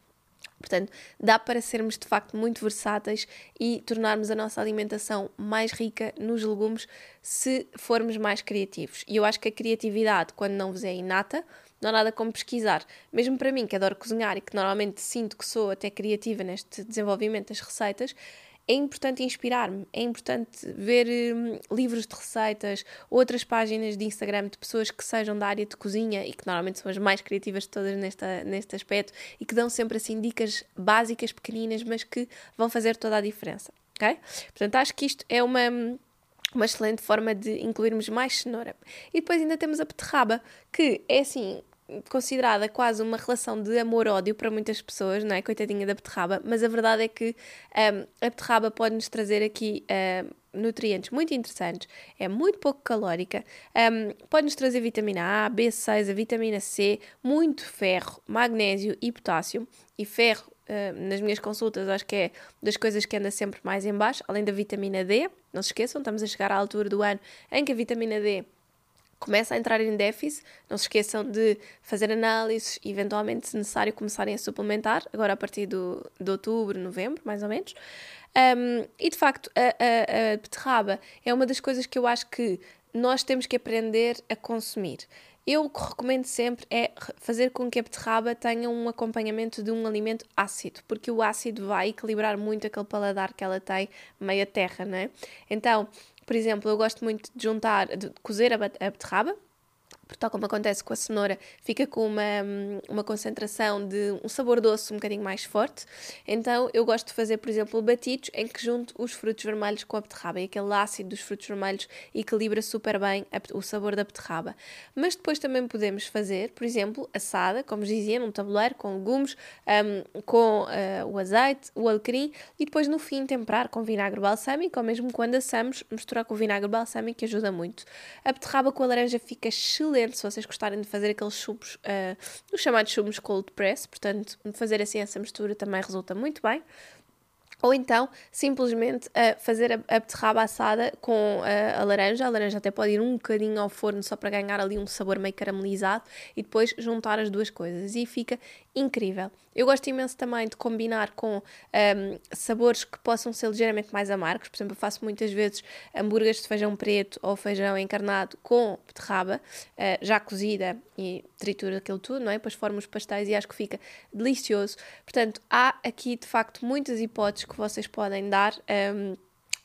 Portanto, 0.59 0.91
dá 1.19 1.37
para 1.37 1.61
sermos 1.61 1.97
de 1.97 2.07
facto 2.07 2.35
muito 2.35 2.61
versáteis 2.61 3.27
e 3.59 3.81
tornarmos 3.85 4.31
a 4.31 4.35
nossa 4.35 4.59
alimentação 4.59 5.29
mais 5.37 5.71
rica 5.71 6.13
nos 6.19 6.43
legumes 6.43 6.87
se 7.21 7.67
formos 7.77 8.17
mais 8.17 8.41
criativos. 8.41 9.03
E 9.07 9.15
eu 9.15 9.23
acho 9.23 9.39
que 9.39 9.49
a 9.49 9.51
criatividade, 9.51 10.33
quando 10.33 10.53
não 10.53 10.71
vos 10.71 10.83
é 10.83 10.93
inata, 10.93 11.43
não 11.79 11.89
há 11.89 11.93
nada 11.93 12.11
como 12.11 12.31
pesquisar. 12.31 12.83
Mesmo 13.13 13.37
para 13.37 13.51
mim, 13.51 13.67
que 13.67 13.75
adoro 13.75 13.95
cozinhar 13.95 14.35
e 14.35 14.41
que 14.41 14.55
normalmente 14.55 14.99
sinto 14.99 15.37
que 15.37 15.45
sou 15.45 15.69
até 15.69 15.91
criativa 15.91 16.43
neste 16.43 16.83
desenvolvimento 16.83 17.49
das 17.49 17.59
receitas, 17.59 18.15
é 18.67 18.73
importante 18.73 19.23
inspirar-me, 19.23 19.87
é 19.93 20.01
importante 20.01 20.69
ver 20.73 21.07
hum, 21.33 21.59
livros 21.71 22.05
de 22.05 22.13
receitas, 22.13 22.83
outras 23.09 23.43
páginas 23.43 23.95
de 23.95 24.03
Instagram 24.03 24.49
de 24.49 24.57
pessoas 24.57 24.91
que 24.91 25.03
sejam 25.03 25.37
da 25.37 25.47
área 25.47 25.65
de 25.65 25.77
cozinha 25.77 26.25
e 26.25 26.33
que 26.33 26.45
normalmente 26.45 26.79
são 26.79 26.89
as 26.91 26.97
mais 26.97 27.21
criativas 27.21 27.63
de 27.63 27.69
todas 27.69 27.95
nesta, 27.97 28.43
neste 28.43 28.75
aspecto 28.75 29.13
e 29.39 29.45
que 29.45 29.55
dão 29.55 29.69
sempre 29.69 29.97
assim 29.97 30.19
dicas 30.19 30.63
básicas, 30.75 31.31
pequeninas, 31.31 31.83
mas 31.83 32.03
que 32.03 32.27
vão 32.57 32.69
fazer 32.69 32.97
toda 32.97 33.17
a 33.17 33.21
diferença, 33.21 33.71
ok? 33.95 34.17
Portanto, 34.47 34.75
acho 34.75 34.93
que 34.93 35.05
isto 35.05 35.25
é 35.29 35.41
uma 35.41 35.97
uma 36.55 36.65
excelente 36.65 37.01
forma 37.01 37.35
de 37.35 37.61
incluirmos 37.61 38.07
mais 38.07 38.39
cenoura. 38.39 38.75
E 39.13 39.19
depois 39.19 39.41
ainda 39.41 39.57
temos 39.57 39.79
a 39.79 39.85
beterraba, 39.85 40.41
que 40.71 41.01
é 41.07 41.19
assim, 41.19 41.61
considerada 42.09 42.67
quase 42.67 43.01
uma 43.01 43.17
relação 43.17 43.61
de 43.61 43.77
amor-ódio 43.77 44.35
para 44.35 44.51
muitas 44.51 44.81
pessoas, 44.81 45.23
não 45.23 45.35
é? 45.35 45.41
Coitadinha 45.41 45.85
da 45.85 45.93
beterraba, 45.93 46.41
mas 46.43 46.63
a 46.63 46.67
verdade 46.67 47.03
é 47.03 47.07
que 47.07 47.35
um, 47.75 48.07
a 48.21 48.29
beterraba 48.29 48.69
pode-nos 48.69 49.07
trazer 49.07 49.43
aqui 49.43 49.85
um, 50.53 50.61
nutrientes 50.61 51.11
muito 51.11 51.33
interessantes, 51.33 51.87
é 52.19 52.27
muito 52.27 52.59
pouco 52.59 52.81
calórica, 52.81 53.43
um, 53.75 54.13
pode-nos 54.29 54.55
trazer 54.55 54.81
vitamina 54.81 55.45
A, 55.45 55.49
B6, 55.49 56.09
a 56.09 56.13
vitamina 56.13 56.59
C, 56.59 56.99
muito 57.23 57.65
ferro, 57.65 58.21
magnésio 58.27 58.97
e 59.01 59.11
potássio, 59.11 59.67
e 59.97 60.05
ferro 60.05 60.51
Uh, 60.67 60.91
nas 61.07 61.21
minhas 61.21 61.39
consultas, 61.39 61.87
acho 61.87 62.05
que 62.05 62.13
é 62.13 62.31
das 62.61 62.75
coisas 62.75 63.05
que 63.05 63.15
anda 63.15 63.31
sempre 63.31 63.57
mais 63.63 63.85
em 63.85 63.93
baixo, 63.93 64.21
além 64.27 64.43
da 64.43 64.51
vitamina 64.51 65.01
D. 65.01 65.29
Não 65.53 65.63
se 65.63 65.69
esqueçam, 65.69 66.01
estamos 66.01 66.21
a 66.21 66.27
chegar 66.27 66.51
à 66.51 66.55
altura 66.57 66.89
do 66.89 67.01
ano 67.01 67.21
em 67.49 67.63
que 67.63 67.71
a 67.71 67.75
vitamina 67.75 68.19
D 68.19 68.43
começa 69.19 69.55
a 69.55 69.57
entrar 69.57 69.81
em 69.81 69.95
déficit. 69.95 70.43
Não 70.69 70.77
se 70.77 70.85
esqueçam 70.85 71.23
de 71.23 71.57
fazer 71.81 72.11
análises 72.11 72.79
eventualmente, 72.83 73.47
se 73.47 73.57
necessário, 73.57 73.93
começarem 73.93 74.33
a 74.33 74.37
suplementar, 74.37 75.03
agora 75.13 75.33
a 75.33 75.37
partir 75.37 75.65
do, 75.65 76.05
de 76.19 76.31
outubro, 76.31 76.79
novembro, 76.79 77.21
mais 77.25 77.43
ou 77.43 77.49
menos. 77.49 77.73
Um, 78.35 78.85
e, 78.99 79.09
de 79.09 79.17
facto, 79.17 79.49
a, 79.55 79.61
a, 79.61 80.33
a 80.33 80.37
beterraba 80.37 80.99
é 81.25 81.33
uma 81.33 81.45
das 81.45 81.59
coisas 81.59 81.85
que 81.85 81.97
eu 81.97 82.05
acho 82.05 82.27
que 82.27 82.59
nós 82.93 83.23
temos 83.23 83.45
que 83.45 83.55
aprender 83.55 84.17
a 84.29 84.35
consumir. 84.35 84.99
Eu 85.45 85.63
o 85.63 85.69
que 85.69 85.79
recomendo 85.81 86.25
sempre 86.25 86.65
é 86.69 86.91
fazer 87.15 87.51
com 87.51 87.69
que 87.69 87.79
a 87.79 87.81
beterraba 87.81 88.35
tenha 88.35 88.69
um 88.69 88.89
acompanhamento 88.89 89.63
de 89.63 89.71
um 89.71 89.87
alimento 89.87 90.25
ácido, 90.35 90.81
porque 90.85 91.09
o 91.09 91.21
ácido 91.21 91.67
vai 91.67 91.89
equilibrar 91.89 92.37
muito 92.37 92.67
aquele 92.67 92.85
paladar 92.85 93.33
que 93.33 93.45
ela 93.45 93.57
tem 93.57 93.87
meia 94.19 94.45
terra, 94.45 94.83
não 94.83 94.97
é? 94.97 95.09
Então, 95.49 95.87
por 96.27 96.35
exemplo, 96.35 96.69
eu 96.69 96.75
gosto 96.75 97.05
muito 97.05 97.31
de 97.33 97.43
juntar, 97.43 97.87
de 97.95 98.11
cozer 98.21 98.51
a 98.53 98.57
beterraba, 98.57 99.33
porque 100.07 100.19
tal 100.19 100.29
como 100.29 100.45
acontece 100.45 100.83
com 100.83 100.93
a 100.93 100.95
cenoura, 100.95 101.37
fica 101.61 101.85
com 101.85 102.07
uma, 102.07 102.21
uma 102.89 103.03
concentração 103.03 103.85
de 103.85 104.17
um 104.23 104.29
sabor 104.29 104.61
doce 104.61 104.93
um 104.93 104.95
bocadinho 104.95 105.23
mais 105.23 105.43
forte. 105.43 105.85
Então 106.25 106.69
eu 106.73 106.85
gosto 106.85 107.07
de 107.07 107.13
fazer, 107.13 107.37
por 107.37 107.49
exemplo, 107.49 107.81
batidos 107.81 108.31
em 108.33 108.47
que 108.47 108.63
junto 108.63 108.93
os 108.97 109.11
frutos 109.11 109.43
vermelhos 109.43 109.83
com 109.83 109.97
a 109.97 110.01
beterraba 110.01 110.39
e 110.39 110.45
aquele 110.45 110.73
ácido 110.73 111.09
dos 111.09 111.19
frutos 111.19 111.47
vermelhos 111.47 111.87
equilibra 112.15 112.61
super 112.61 112.97
bem 112.97 113.25
a, 113.31 113.57
o 113.57 113.61
sabor 113.61 113.95
da 113.95 114.03
beterraba. 114.03 114.55
Mas 114.95 115.15
depois 115.15 115.39
também 115.39 115.67
podemos 115.67 116.07
fazer, 116.07 116.51
por 116.51 116.63
exemplo, 116.63 117.09
assada, 117.13 117.63
como 117.63 117.83
dizia, 117.83 118.19
num 118.19 118.31
tabuleiro 118.31 118.75
com 118.75 118.95
legumes, 118.95 119.35
um, 119.67 120.21
com 120.21 120.61
uh, 120.61 121.07
o 121.07 121.17
azeite, 121.17 121.69
o 121.75 121.89
alecrim 121.89 122.31
e 122.57 122.65
depois 122.65 122.87
no 122.87 122.97
fim 122.97 123.25
temperar 123.25 123.67
com 123.67 123.83
vinagre 123.83 124.19
balsâmico 124.19 124.79
ou 124.79 124.85
mesmo 124.85 125.11
quando 125.11 125.35
assamos, 125.35 125.83
misturar 125.91 126.23
com 126.23 126.33
vinagre 126.33 126.67
balsâmico 126.67 127.19
que 127.19 127.25
ajuda 127.25 127.51
muito. 127.51 127.83
A 128.23 128.31
beterraba 128.31 128.71
com 128.71 128.83
a 128.83 128.87
laranja 128.87 129.19
fica 129.19 129.49
excelente 129.49 129.96
excelente 129.97 130.17
se 130.17 130.23
vocês 130.23 130.45
gostarem 130.45 130.79
de 130.81 130.87
fazer 130.87 131.09
aqueles 131.09 131.33
chumos, 131.33 131.75
uh, 131.75 132.17
os 132.53 132.61
chamados 132.61 132.91
chumos 132.91 133.19
cold 133.19 133.51
press, 133.51 133.85
portanto, 133.85 134.37
fazer 134.53 134.81
assim 134.81 134.99
essa 134.99 135.19
mistura 135.19 135.55
também 135.55 135.81
resulta 135.81 136.13
muito 136.13 136.41
bem. 136.41 136.63
Ou 137.61 137.73
então, 137.73 138.07
simplesmente 138.31 139.07
uh, 139.07 139.39
fazer 139.39 139.73
a, 139.73 139.95
a 139.95 139.99
beterraba 139.99 140.43
assada 140.43 140.93
com 141.01 141.39
uh, 141.39 141.79
a 141.79 141.83
laranja. 141.83 142.25
A 142.25 142.29
laranja 142.29 142.59
até 142.59 142.69
pode 142.69 142.91
ir 142.91 143.01
um 143.01 143.13
bocadinho 143.13 143.59
ao 143.59 143.69
forno 143.69 144.03
só 144.03 144.15
para 144.15 144.29
ganhar 144.29 144.59
ali 144.59 144.77
um 144.77 144.85
sabor 144.85 145.17
meio 145.17 145.33
caramelizado 145.33 146.03
e 146.35 146.43
depois 146.43 146.73
juntar 146.77 147.19
as 147.19 147.29
duas 147.29 147.49
coisas 147.49 147.95
e 147.95 148.05
fica 148.05 148.39
incrível. 148.75 149.31
Eu 149.55 149.65
gosto 149.65 149.87
imenso 149.87 150.15
também 150.15 150.47
de 150.47 150.55
combinar 150.55 151.13
com 151.15 151.37
um, 151.37 152.19
sabores 152.31 152.83
que 152.83 152.99
possam 152.99 153.33
ser 153.33 153.47
ligeiramente 153.47 153.91
mais 153.91 154.11
amargos. 154.11 154.49
Por 154.49 154.55
exemplo, 154.55 154.73
eu 154.73 154.79
faço 154.79 155.03
muitas 155.03 155.31
vezes 155.31 155.63
hambúrgueres 155.95 156.43
de 156.43 156.47
feijão 156.47 156.75
preto 156.75 157.19
ou 157.23 157.35
feijão 157.35 157.75
encarnado 157.75 158.37
com 158.43 158.77
beterraba 158.85 159.41
uh, 159.73 160.05
já 160.05 160.19
cozida 160.19 160.77
e 160.95 161.25
tritura 161.37 161.77
aquilo 161.77 161.99
tudo, 161.99 162.25
não 162.25 162.31
é? 162.31 162.35
Depois 162.35 162.53
formo 162.53 162.77
os 162.77 162.85
pastéis 162.85 163.29
e 163.29 163.35
acho 163.35 163.47
que 163.47 163.55
fica 163.55 163.79
delicioso. 164.13 164.77
Portanto, 165.05 165.41
há 165.49 165.79
aqui 165.83 166.15
de 166.15 166.27
facto 166.27 166.65
muitas 166.65 166.99
hipóteses 166.99 167.45
que 167.45 167.55
vocês 167.55 167.87
podem 167.87 168.29
dar. 168.29 168.53
Um, 168.93 169.15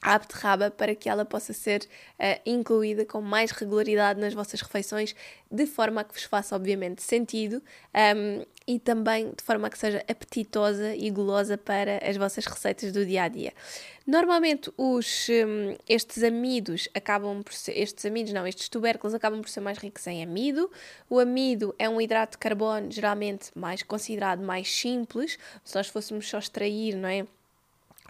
à 0.02 0.18
beterraba 0.18 0.70
para 0.70 0.94
que 0.96 1.08
ela 1.08 1.24
possa 1.24 1.52
ser 1.52 1.82
uh, 2.18 2.40
incluída 2.44 3.06
com 3.06 3.22
mais 3.22 3.52
regularidade 3.52 4.20
nas 4.20 4.34
vossas 4.34 4.60
refeições, 4.60 5.14
de 5.50 5.64
forma 5.64 6.00
a 6.00 6.04
que 6.04 6.12
vos 6.12 6.24
faça, 6.24 6.56
obviamente, 6.56 7.02
sentido 7.02 7.62
um, 8.16 8.44
e 8.66 8.78
também 8.78 9.30
de 9.30 9.44
forma 9.44 9.68
a 9.68 9.70
que 9.70 9.78
seja 9.78 10.04
apetitosa 10.08 10.94
e 10.96 11.08
golosa 11.10 11.56
para 11.56 11.98
as 12.04 12.16
vossas 12.16 12.46
receitas 12.46 12.90
do 12.90 13.06
dia 13.06 13.24
a 13.24 13.28
dia. 13.28 13.52
Normalmente, 14.04 14.72
os, 14.76 15.28
um, 15.28 15.76
estes 15.88 16.24
amidos 16.24 16.88
acabam 16.94 17.42
por 17.42 17.52
ser, 17.52 17.78
estes 17.78 18.04
amidos 18.04 18.32
não, 18.32 18.46
estes 18.46 18.68
tubérculos 18.68 19.14
acabam 19.14 19.40
por 19.40 19.48
ser 19.48 19.60
mais 19.60 19.78
ricos 19.78 20.04
em 20.08 20.22
amido. 20.22 20.68
O 21.08 21.20
amido 21.20 21.74
é 21.78 21.88
um 21.88 22.00
hidrato 22.00 22.32
de 22.32 22.38
carbono 22.38 22.90
geralmente 22.90 23.50
mais 23.54 23.82
considerado 23.82 24.42
mais 24.42 24.72
simples, 24.74 25.38
se 25.64 25.74
nós 25.76 25.86
fôssemos 25.86 26.28
só 26.28 26.38
extrair, 26.38 26.96
não 26.96 27.08
é? 27.08 27.26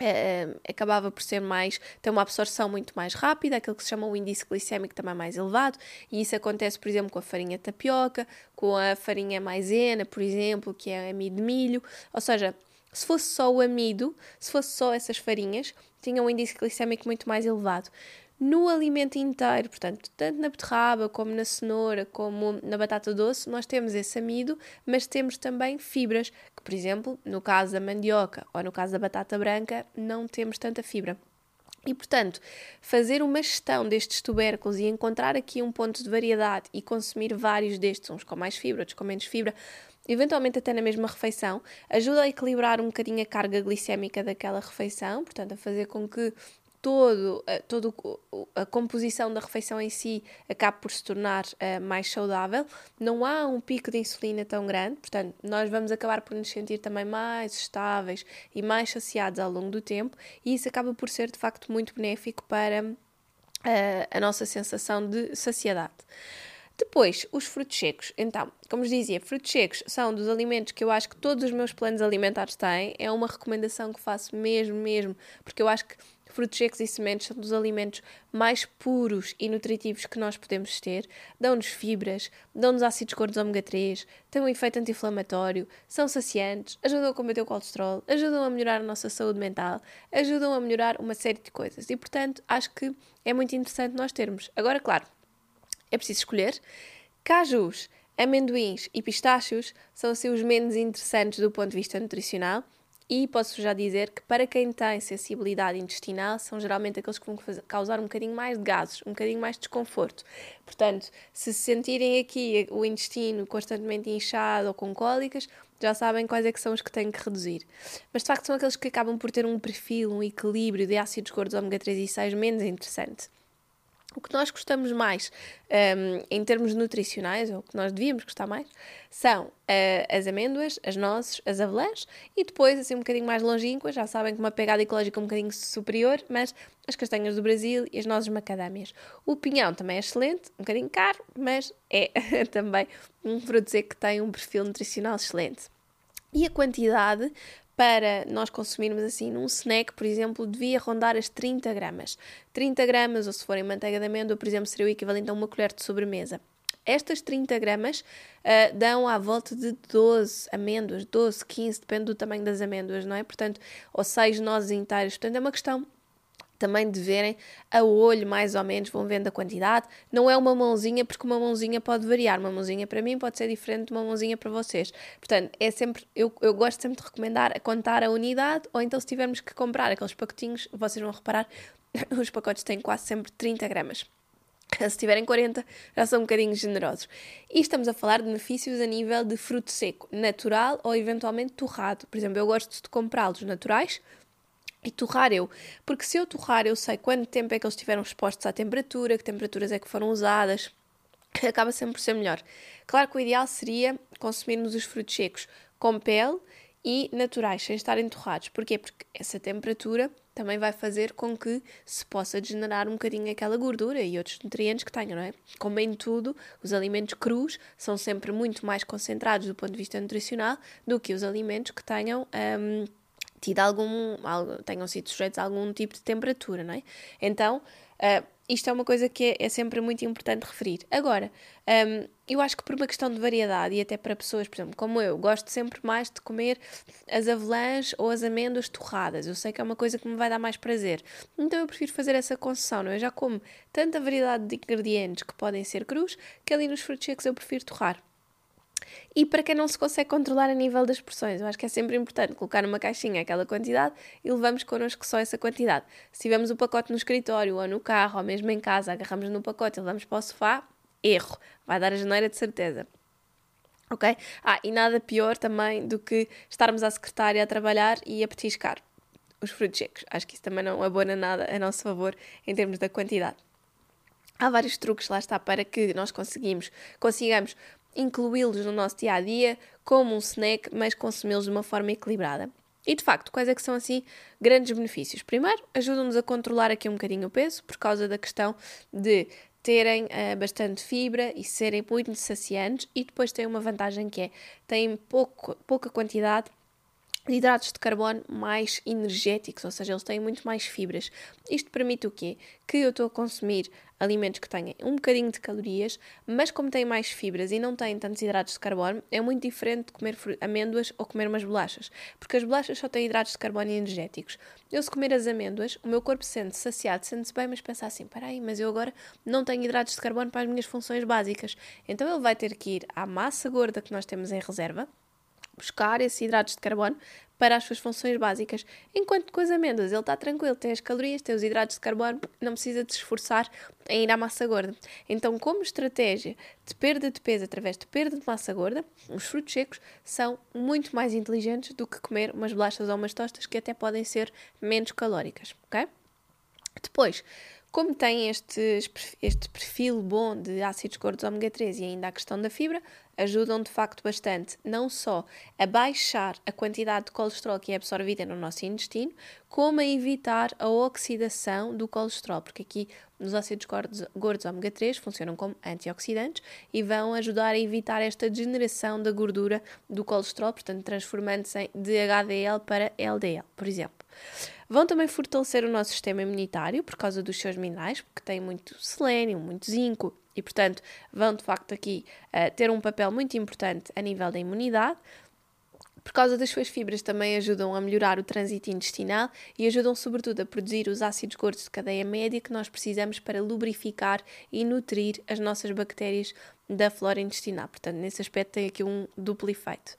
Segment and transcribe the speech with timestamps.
[0.00, 4.06] Uh, acabava por ser mais, ter uma absorção muito mais rápida, aquilo que se chama
[4.06, 5.78] o índice glicémico também mais elevado,
[6.10, 8.26] e isso acontece, por exemplo, com a farinha tapioca,
[8.56, 12.54] com a farinha maisena, por exemplo, que é amido de milho, ou seja,
[12.90, 17.28] se fosse só o amido, se fosse só essas farinhas, tinha um índice glicémico muito
[17.28, 17.90] mais elevado
[18.42, 23.64] no alimento inteiro, portanto, tanto na beterraba, como na cenoura, como na batata doce, nós
[23.66, 28.64] temos esse amido, mas temos também fibras, que, por exemplo, no caso da mandioca ou
[28.64, 31.16] no caso da batata branca, não temos tanta fibra.
[31.86, 32.40] E, portanto,
[32.80, 37.78] fazer uma gestão destes tubérculos e encontrar aqui um ponto de variedade e consumir vários
[37.78, 39.54] destes, uns com mais fibra, outros com menos fibra,
[40.08, 45.22] eventualmente até na mesma refeição, ajuda a equilibrar um bocadinho a carga glicémica daquela refeição,
[45.22, 46.34] portanto, a fazer com que
[46.82, 47.94] todo, eh, todo
[48.56, 52.66] a composição da refeição em si acaba por se tornar uh, mais saudável,
[52.98, 56.78] não há um pico de insulina tão grande, portanto, nós vamos acabar por nos sentir
[56.78, 61.30] também mais estáveis e mais saciados ao longo do tempo, e isso acaba por ser
[61.30, 62.96] de facto muito benéfico para uh,
[64.10, 65.94] a nossa sensação de saciedade.
[66.76, 68.12] Depois, os frutos secos.
[68.18, 71.72] Então, como dizia, frutos secos são dos alimentos que eu acho que todos os meus
[71.72, 72.94] planos alimentares têm.
[72.98, 75.14] É uma recomendação que faço mesmo, mesmo,
[75.44, 75.96] porque eu acho que
[76.32, 81.06] frutos secos e sementes são dos alimentos mais puros e nutritivos que nós podemos ter.
[81.38, 87.14] Dão-nos fibras, dão-nos ácidos gordos ômega 3, têm um efeito anti-inflamatório, são saciantes, ajudam a
[87.14, 91.40] combater o colesterol, ajudam a melhorar a nossa saúde mental, ajudam a melhorar uma série
[91.42, 91.90] de coisas.
[91.90, 94.50] E, portanto, acho que é muito interessante nós termos.
[94.56, 95.04] Agora, claro,
[95.90, 96.58] é preciso escolher.
[97.22, 102.64] Cajus, amendoins e pistácios são assim os menos interessantes do ponto de vista nutricional
[103.08, 107.38] e posso já dizer que para quem tem sensibilidade intestinal, são geralmente aqueles que vão
[107.66, 110.24] causar um bocadinho mais de gases, um bocadinho mais de desconforto.
[110.64, 115.48] Portanto, se sentirem aqui o intestino constantemente inchado ou com cólicas,
[115.80, 117.66] já sabem quais é que são os que têm que reduzir.
[118.12, 121.32] Mas de facto são aqueles que acabam por ter um perfil, um equilíbrio de ácidos
[121.32, 123.28] gordos ômega 3 e 6 menos interessante.
[124.14, 125.32] O que nós gostamos mais
[125.70, 128.66] um, em termos nutricionais, ou o que nós devíamos gostar mais,
[129.10, 129.50] são uh,
[130.08, 134.34] as amêndoas, as nozes, as avelãs e depois, assim, um bocadinho mais longínquas, já sabem
[134.34, 136.54] que uma pegada ecológica um bocadinho superior, mas
[136.86, 138.92] as castanhas do Brasil e as nozes macadâmias.
[139.24, 142.10] O pinhão também é excelente, um bocadinho caro, mas é
[142.50, 142.86] também
[143.24, 145.70] um seco que tem um perfil nutricional excelente.
[146.32, 147.30] E a quantidade
[147.82, 152.16] para nós consumirmos assim num snack, por exemplo, devia rondar as 30 gramas.
[152.52, 155.48] 30 gramas, ou se forem manteiga de amêndoa, por exemplo, seria o equivalente a uma
[155.48, 156.40] colher de sobremesa.
[156.86, 162.44] Estas 30 gramas uh, dão à volta de 12 amêndoas, 12, 15, depende do tamanho
[162.44, 163.24] das amêndoas, não é?
[163.24, 163.60] Portanto,
[163.92, 165.14] ou 6 nozes inteiras.
[165.14, 165.84] Portanto, é uma questão
[166.62, 167.36] também de verem
[167.68, 169.88] a olho, mais ou menos, vão vendo a quantidade.
[170.12, 172.38] Não é uma mãozinha, porque uma mãozinha pode variar.
[172.38, 174.92] Uma mãozinha para mim pode ser diferente de uma mãozinha para vocês.
[175.18, 179.00] Portanto, é sempre, eu, eu gosto sempre de recomendar a contar a unidade, ou então
[179.00, 181.48] se tivermos que comprar aqueles pacotinhos, vocês vão reparar,
[182.16, 184.06] os pacotes têm quase sempre 30 gramas.
[184.88, 185.64] Se tiverem 40,
[185.96, 187.08] já são um bocadinho generosos.
[187.52, 192.06] E estamos a falar de benefícios a nível de fruto seco, natural ou eventualmente torrado.
[192.06, 194.00] Por exemplo, eu gosto de comprá-los naturais,
[194.84, 195.48] e torrar eu,
[195.86, 199.16] porque se eu torrar eu sei quanto tempo é que eles estiveram expostos à temperatura,
[199.16, 200.70] que temperaturas é que foram usadas,
[201.46, 202.42] acaba sempre por ser melhor.
[202.86, 206.38] Claro que o ideal seria consumirmos os frutos secos com pele
[206.84, 208.48] e naturais, sem estarem torrados.
[208.48, 208.76] Porquê?
[208.76, 214.00] Porque essa temperatura também vai fazer com que se possa degenerar um bocadinho aquela gordura
[214.00, 215.32] e outros nutrientes que tenham, não é?
[215.58, 220.00] Como em tudo, os alimentos crus são sempre muito mais concentrados do ponto de vista
[220.00, 222.26] nutricional do que os alimentos que tenham.
[222.58, 222.86] Hum,
[223.42, 224.16] tido algum,
[224.64, 226.82] tenham sido sujeitos a algum tipo de temperatura, não é?
[227.20, 230.80] Então, uh, isto é uma coisa que é, é, sempre muito importante referir.
[230.90, 231.30] Agora,
[231.66, 234.76] um, eu acho que por uma questão de variedade e até para pessoas, por exemplo,
[234.76, 236.58] como eu, gosto sempre mais de comer
[237.10, 239.26] as avelãs ou as amêndoas torradas.
[239.26, 241.02] Eu sei que é uma coisa que me vai dar mais prazer.
[241.38, 242.96] Então eu prefiro fazer essa concessão, não é?
[242.96, 243.40] Eu já como
[243.72, 247.64] tanta variedade de ingredientes que podem ser crus que ali nos frutos secos eu prefiro
[247.64, 248.02] torrar.
[249.14, 251.68] E para quem não se consegue controlar a nível das porções, eu acho que é
[251.68, 255.84] sempre importante colocar numa caixinha aquela quantidade e levamos connosco só essa quantidade.
[256.12, 259.42] Se tivermos o pacote no escritório ou no carro ou mesmo em casa, agarramos no
[259.42, 260.66] pacote e levamos para o sofá,
[261.02, 261.38] erro.
[261.66, 262.86] Vai dar a janeira de certeza.
[263.90, 264.16] Ok?
[264.42, 268.78] Ah, e nada pior também do que estarmos à secretária a trabalhar e a petiscar
[269.42, 270.04] os frutos secos.
[270.10, 272.16] Acho que isso também não abona nada a nosso favor
[272.46, 273.36] em termos da quantidade.
[274.38, 277.56] Há vários truques, lá está, para que nós conseguimos, consigamos
[277.94, 282.50] incluí-los no nosso dia a dia como um snack, mas consumi-los de uma forma equilibrada.
[282.86, 284.02] E de facto, quais é que são assim
[284.40, 285.22] grandes benefícios?
[285.22, 288.54] Primeiro, ajudam-nos a controlar aqui um bocadinho o peso por causa da questão
[288.92, 289.28] de
[289.62, 294.30] terem uh, bastante fibra e serem muito saciantes e depois têm uma vantagem que é
[294.66, 296.52] têm pouco, pouca quantidade de
[297.28, 301.10] hidratos de carbono mais energéticos, ou seja, eles têm muito mais fibras.
[301.50, 302.36] Isto permite o quê?
[302.66, 303.70] Que eu estou a consumir
[304.02, 307.96] alimentos que tenham um bocadinho de calorias, mas como têm mais fibras e não têm
[308.00, 312.36] tantos hidratos de carbono, é muito diferente de comer amêndoas ou comer umas bolachas, porque
[312.36, 314.36] as bolachas só têm hidratos de carbono energéticos.
[314.72, 318.08] Eu se comer as amêndoas, o meu corpo sente-se saciado, sente-se bem, mas pensa assim,
[318.20, 318.92] aí, mas eu agora
[319.24, 321.56] não tenho hidratos de carbono para as minhas funções básicas.
[321.86, 324.88] Então ele vai ter que ir à massa gorda que nós temos em reserva,
[325.56, 326.96] buscar esses hidratos de carbono
[327.42, 328.64] para as suas funções básicas.
[328.94, 332.20] Enquanto com as amêndoas ele está tranquilo, tem as calorias, tem os hidratos de carbono,
[332.40, 333.50] não precisa de se esforçar
[333.88, 334.72] em ir à massa gorda.
[335.08, 339.52] Então, como estratégia de perda de peso através de perda de massa gorda, os frutos
[339.52, 343.74] secos são muito mais inteligentes do que comer umas bolachas ou umas tostas que até
[343.74, 345.88] podem ser menos calóricas, ok?
[346.80, 347.24] Depois,
[347.72, 348.78] como tem este,
[349.22, 352.82] este perfil bom de ácidos gordos ômega 3 e ainda a questão da fibra,
[353.16, 355.24] ajudam de facto bastante não só
[355.58, 359.12] a baixar a quantidade de colesterol que é absorvida no nosso intestino,
[359.48, 364.98] como a evitar a oxidação do colesterol, porque aqui nos ácidos gordos, gordos ômega 3
[364.98, 366.42] funcionam como antioxidantes
[366.74, 372.60] e vão ajudar a evitar esta degeneração da gordura do colesterol, portanto transformando-se de HDL
[372.66, 374.02] para LDL, por exemplo.
[374.72, 378.74] Vão também fortalecer o nosso sistema imunitário por causa dos seus minerais, porque têm muito
[378.82, 380.82] selênio, muito zinco e, portanto,
[381.12, 384.98] vão de facto aqui uh, ter um papel muito importante a nível da imunidade.
[386.02, 390.40] Por causa das suas fibras, também ajudam a melhorar o trânsito intestinal e ajudam, sobretudo,
[390.40, 395.20] a produzir os ácidos gordos de cadeia média que nós precisamos para lubrificar e nutrir
[395.28, 396.32] as nossas bactérias
[396.66, 397.68] da flora intestinal.
[397.68, 399.96] Portanto, nesse aspecto, tem aqui um duplo efeito.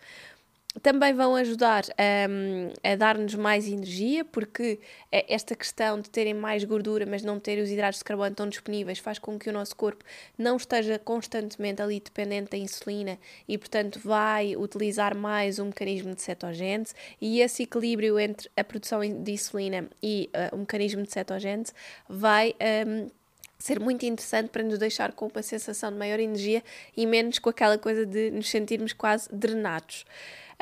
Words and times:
Também 0.82 1.14
vão 1.14 1.36
ajudar 1.36 1.84
a, 1.98 2.92
a 2.92 2.96
dar-nos 2.96 3.36
mais 3.36 3.68
energia, 3.68 4.26
porque 4.26 4.80
esta 5.12 5.56
questão 5.56 6.02
de 6.02 6.10
terem 6.10 6.34
mais 6.34 6.64
gordura, 6.64 7.06
mas 7.06 7.24
não 7.24 7.40
terem 7.40 7.64
os 7.64 7.70
hidratos 7.70 8.00
de 8.00 8.06
carbono 8.06 8.34
tão 8.36 8.50
disponíveis, 8.50 9.00
faz 9.00 9.20
com 9.20 9.38
que 9.38 9.50
o 9.50 9.54
nosso 9.54 9.76
corpo 9.76 10.04
não 10.38 10.58
esteja 10.58 10.98
constantemente 10.98 11.82
ali 11.82 12.00
dependente 12.00 12.52
da 12.52 12.58
insulina 12.58 13.20
e, 13.48 13.58
portanto, 13.58 14.00
vai 14.04 14.56
utilizar 14.56 15.16
mais 15.16 15.60
um 15.60 15.66
mecanismo 15.66 16.16
de 16.16 16.22
cetogênese. 16.22 16.94
E 17.22 17.42
esse 17.42 17.64
equilíbrio 17.64 18.20
entre 18.20 18.50
a 18.58 18.64
produção 18.64 19.02
de 19.02 19.32
insulina 19.32 19.88
e 20.02 20.30
uh, 20.34 20.56
o 20.56 20.60
mecanismo 20.60 21.04
de 21.04 21.12
cetogênese 21.12 21.72
vai. 22.10 22.56
Um, 22.88 23.10
ser 23.60 23.80
muito 23.80 24.06
interessante 24.06 24.50
para 24.50 24.62
nos 24.62 24.78
deixar 24.78 25.14
com 25.14 25.28
uma 25.28 25.42
sensação 25.42 25.90
de 25.90 25.98
maior 25.98 26.20
energia 26.20 26.62
e 26.98 27.06
menos 27.06 27.40
com 27.40 27.50
aquela 27.50 27.78
coisa 27.78 28.06
de 28.06 28.30
nos 28.30 28.50
sentirmos 28.50 28.92
quase 28.92 29.30
drenados. 29.32 30.06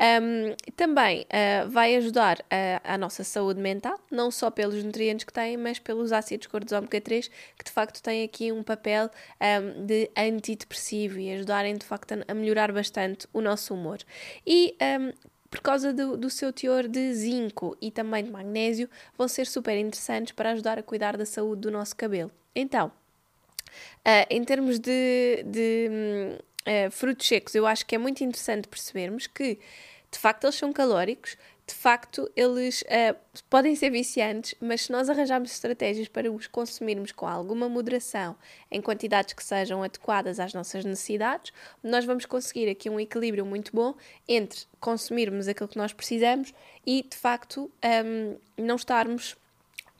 Um, 0.00 0.54
também 0.74 1.22
uh, 1.22 1.70
vai 1.70 1.94
ajudar 1.96 2.38
a, 2.50 2.94
a, 2.94 2.98
nossa 2.98 3.22
saúde 3.22 3.60
mental, 3.60 3.98
não 4.10 4.30
só 4.30 4.50
pelos 4.50 4.82
nutrientes 4.82 5.24
que 5.24 5.32
tem, 5.32 5.56
mas 5.56 5.78
pelos 5.78 6.12
ácidos 6.12 6.46
gordos 6.46 6.72
ômega 6.72 7.00
3, 7.00 7.28
que 7.28 7.64
de 7.64 7.70
facto 7.70 8.02
têm 8.02 8.24
aqui 8.24 8.50
um 8.50 8.62
papel 8.62 9.10
um, 9.40 9.86
de 9.86 10.10
antidepressivo 10.16 11.18
e 11.18 11.32
ajudarem 11.32 11.76
de 11.76 11.84
facto 11.84 12.12
a, 12.26 12.34
melhorar 12.34 12.72
bastante 12.72 13.26
o 13.32 13.40
nosso 13.40 13.74
humor. 13.74 13.98
E 14.46 14.76
um, 15.00 15.12
por 15.50 15.60
causa 15.60 15.92
do, 15.92 16.16
do, 16.16 16.30
seu 16.30 16.50
teor 16.50 16.88
de 16.88 17.12
zinco 17.12 17.76
e 17.78 17.90
também 17.90 18.24
de 18.24 18.30
magnésio, 18.30 18.88
vão 19.18 19.28
ser 19.28 19.46
super 19.46 19.76
interessantes 19.76 20.32
para 20.32 20.52
ajudar 20.52 20.78
a 20.78 20.82
cuidar 20.82 21.14
da 21.14 21.26
saúde 21.26 21.60
do 21.60 21.70
nosso 21.70 21.94
cabelo. 21.94 22.30
Então, 22.54 22.86
uh, 22.88 24.26
em 24.30 24.42
termos 24.44 24.78
de, 24.78 25.44
de 25.44 26.38
uh, 26.66 26.90
frutos 26.90 27.26
secos, 27.26 27.54
eu 27.54 27.66
acho 27.66 27.86
que 27.86 27.94
é 27.94 27.98
muito 27.98 28.22
interessante 28.22 28.68
percebermos 28.68 29.26
que, 29.26 29.58
de 30.10 30.18
facto, 30.18 30.44
eles 30.44 30.56
são 30.56 30.72
calóricos, 30.72 31.36
de 31.66 31.74
facto, 31.74 32.30
eles 32.36 32.82
uh, 32.82 33.16
podem 33.48 33.74
ser 33.76 33.90
viciantes, 33.90 34.54
mas 34.60 34.82
se 34.82 34.92
nós 34.92 35.08
arranjarmos 35.08 35.52
estratégias 35.52 36.08
para 36.08 36.30
os 36.30 36.46
consumirmos 36.46 37.12
com 37.12 37.26
alguma 37.26 37.68
moderação, 37.68 38.36
em 38.70 38.80
quantidades 38.80 39.32
que 39.32 39.44
sejam 39.44 39.82
adequadas 39.82 40.40
às 40.40 40.52
nossas 40.52 40.84
necessidades, 40.84 41.52
nós 41.82 42.04
vamos 42.04 42.26
conseguir 42.26 42.68
aqui 42.68 42.90
um 42.90 42.98
equilíbrio 42.98 43.46
muito 43.46 43.74
bom 43.74 43.94
entre 44.28 44.66
consumirmos 44.80 45.46
aquilo 45.46 45.68
que 45.68 45.78
nós 45.78 45.92
precisamos 45.92 46.52
e, 46.84 47.06
de 47.08 47.16
facto, 47.16 47.70
um, 48.04 48.36
não 48.56 48.76
estarmos 48.76 49.36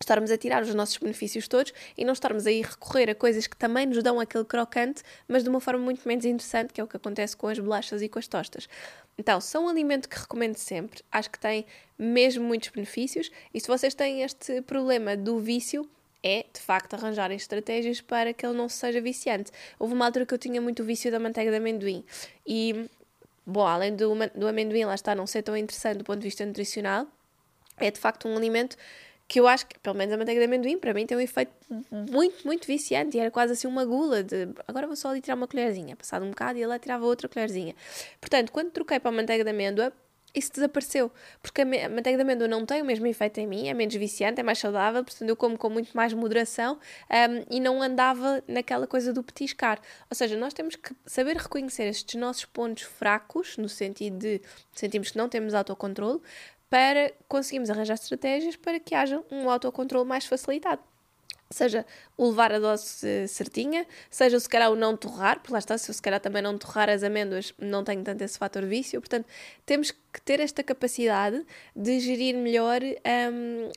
estarmos 0.02 0.30
a 0.30 0.36
tirar 0.36 0.62
os 0.62 0.74
nossos 0.74 0.96
benefícios 0.98 1.48
todos 1.48 1.72
e 1.96 2.04
não 2.04 2.12
estarmos 2.12 2.46
aí 2.46 2.62
recorrer 2.62 3.10
a 3.10 3.14
coisas 3.14 3.46
que 3.46 3.56
também 3.56 3.86
nos 3.86 4.02
dão 4.02 4.20
aquele 4.20 4.44
crocante, 4.44 5.02
mas 5.26 5.42
de 5.42 5.48
uma 5.48 5.60
forma 5.60 5.82
muito 5.82 6.06
menos 6.06 6.24
interessante, 6.24 6.72
que 6.72 6.80
é 6.80 6.84
o 6.84 6.86
que 6.86 6.96
acontece 6.96 7.36
com 7.36 7.48
as 7.48 7.58
bolachas 7.58 8.02
e 8.02 8.08
com 8.08 8.18
as 8.18 8.26
tostas. 8.26 8.68
Então, 9.18 9.40
são 9.40 9.66
um 9.66 9.68
alimento 9.68 10.08
que 10.08 10.18
recomendo 10.18 10.56
sempre, 10.56 11.02
acho 11.10 11.30
que 11.30 11.38
tem 11.38 11.66
mesmo 11.98 12.44
muitos 12.44 12.70
benefícios, 12.70 13.30
e 13.52 13.60
se 13.60 13.68
vocês 13.68 13.94
têm 13.94 14.22
este 14.22 14.62
problema 14.62 15.16
do 15.16 15.38
vício, 15.38 15.88
é, 16.22 16.46
de 16.52 16.60
facto, 16.60 16.94
arranjarem 16.94 17.36
estratégias 17.36 18.00
para 18.00 18.32
que 18.32 18.46
ele 18.46 18.56
não 18.56 18.68
seja 18.68 19.00
viciante. 19.00 19.50
Houve 19.78 19.94
uma 19.94 20.06
altura 20.06 20.24
que 20.24 20.32
eu 20.32 20.38
tinha 20.38 20.60
muito 20.60 20.84
vício 20.84 21.10
da 21.10 21.18
manteiga 21.18 21.50
de 21.50 21.56
amendoim 21.56 22.04
e, 22.46 22.88
bom, 23.44 23.66
além 23.66 23.94
do, 23.96 24.14
do 24.34 24.46
amendoim 24.46 24.84
lá 24.84 24.94
está 24.94 25.14
não 25.14 25.26
ser 25.26 25.42
tão 25.42 25.56
interessante 25.56 25.98
do 25.98 26.04
ponto 26.04 26.20
de 26.20 26.24
vista 26.24 26.46
nutricional, 26.46 27.06
é 27.76 27.90
de 27.90 27.98
facto 27.98 28.28
um 28.28 28.36
alimento 28.36 28.76
que 29.32 29.40
eu 29.40 29.48
acho 29.48 29.66
que, 29.66 29.78
pelo 29.78 29.96
menos 29.96 30.12
a 30.12 30.18
manteiga 30.18 30.38
de 30.38 30.44
amendoim, 30.44 30.76
para 30.76 30.92
mim 30.92 31.06
tem 31.06 31.16
um 31.16 31.20
efeito 31.20 31.50
muito, 31.90 32.46
muito 32.46 32.66
viciante 32.66 33.16
e 33.16 33.20
era 33.20 33.30
quase 33.30 33.54
assim 33.54 33.66
uma 33.66 33.82
gula 33.82 34.22
de 34.22 34.46
agora 34.68 34.86
vou 34.86 34.94
só 34.94 35.08
ali 35.08 35.22
tirar 35.22 35.36
uma 35.36 35.48
colherzinha, 35.48 35.96
passado 35.96 36.22
um 36.22 36.28
bocado 36.28 36.58
e 36.58 36.62
ela 36.62 36.78
tirava 36.78 37.06
outra 37.06 37.30
colherzinha. 37.30 37.74
Portanto, 38.20 38.52
quando 38.52 38.70
troquei 38.72 39.00
para 39.00 39.08
a 39.08 39.14
manteiga 39.14 39.42
de 39.42 39.48
amêndoa, 39.48 39.90
isso 40.34 40.52
desapareceu, 40.52 41.10
porque 41.40 41.62
a, 41.62 41.64
manteiga 41.64 42.18
de 42.18 42.22
amêndoa 42.22 42.46
não 42.46 42.66
tem 42.66 42.82
o 42.82 42.84
mesmo 42.84 43.06
efeito 43.06 43.40
em 43.40 43.46
mim, 43.46 43.68
é 43.68 43.72
menos 43.72 43.94
viciante, 43.94 44.38
é 44.38 44.42
mais 44.42 44.58
saudável, 44.58 45.02
portanto 45.02 45.26
eu 45.26 45.36
como 45.36 45.56
com 45.56 45.70
muito 45.70 45.96
mais 45.96 46.12
moderação 46.12 46.78
um, 47.10 47.56
e 47.56 47.58
não 47.58 47.80
andava 47.80 48.44
naquela 48.46 48.86
coisa 48.86 49.14
do 49.14 49.22
petiscar. 49.22 49.80
Ou 50.10 50.14
seja, 50.14 50.36
nós 50.36 50.52
temos 50.52 50.76
que 50.76 50.94
saber 51.06 51.38
reconhecer 51.38 51.84
estes 51.84 52.20
nossos 52.20 52.44
pontos 52.44 52.82
fracos, 52.82 53.56
no 53.56 53.68
sentido 53.68 54.18
de 54.18 54.42
sentimos 54.74 55.10
que 55.10 55.16
não 55.16 55.26
temos 55.26 55.54
autocontrole, 55.54 56.20
para 56.72 57.12
conseguirmos 57.28 57.68
arranjar 57.68 57.92
estratégias 57.92 58.56
para 58.56 58.80
que 58.80 58.94
haja 58.94 59.22
um 59.30 59.50
autocontrole 59.50 60.08
mais 60.08 60.24
facilitado. 60.24 60.80
Seja 61.50 61.84
o 62.16 62.30
levar 62.30 62.50
a 62.50 62.58
dose 62.58 63.28
certinha, 63.28 63.86
seja 64.10 64.40
se 64.40 64.48
calhar 64.48 64.72
o 64.72 64.74
não 64.74 64.96
torrar, 64.96 65.38
porque 65.40 65.52
lá 65.52 65.58
está, 65.58 65.76
se 65.76 65.90
eu 65.90 65.94
se 65.94 66.00
calhar 66.00 66.18
também 66.18 66.40
não 66.40 66.56
torrar 66.56 66.88
as 66.88 67.02
amêndoas, 67.02 67.52
não 67.58 67.84
tenho 67.84 68.02
tanto 68.02 68.22
esse 68.22 68.38
fator 68.38 68.64
vício, 68.64 68.98
portanto, 69.02 69.26
temos 69.66 69.90
que 69.90 70.22
ter 70.22 70.40
esta 70.40 70.62
capacidade 70.62 71.44
de 71.76 72.00
gerir 72.00 72.34
melhor 72.38 72.80
um, 72.82 73.68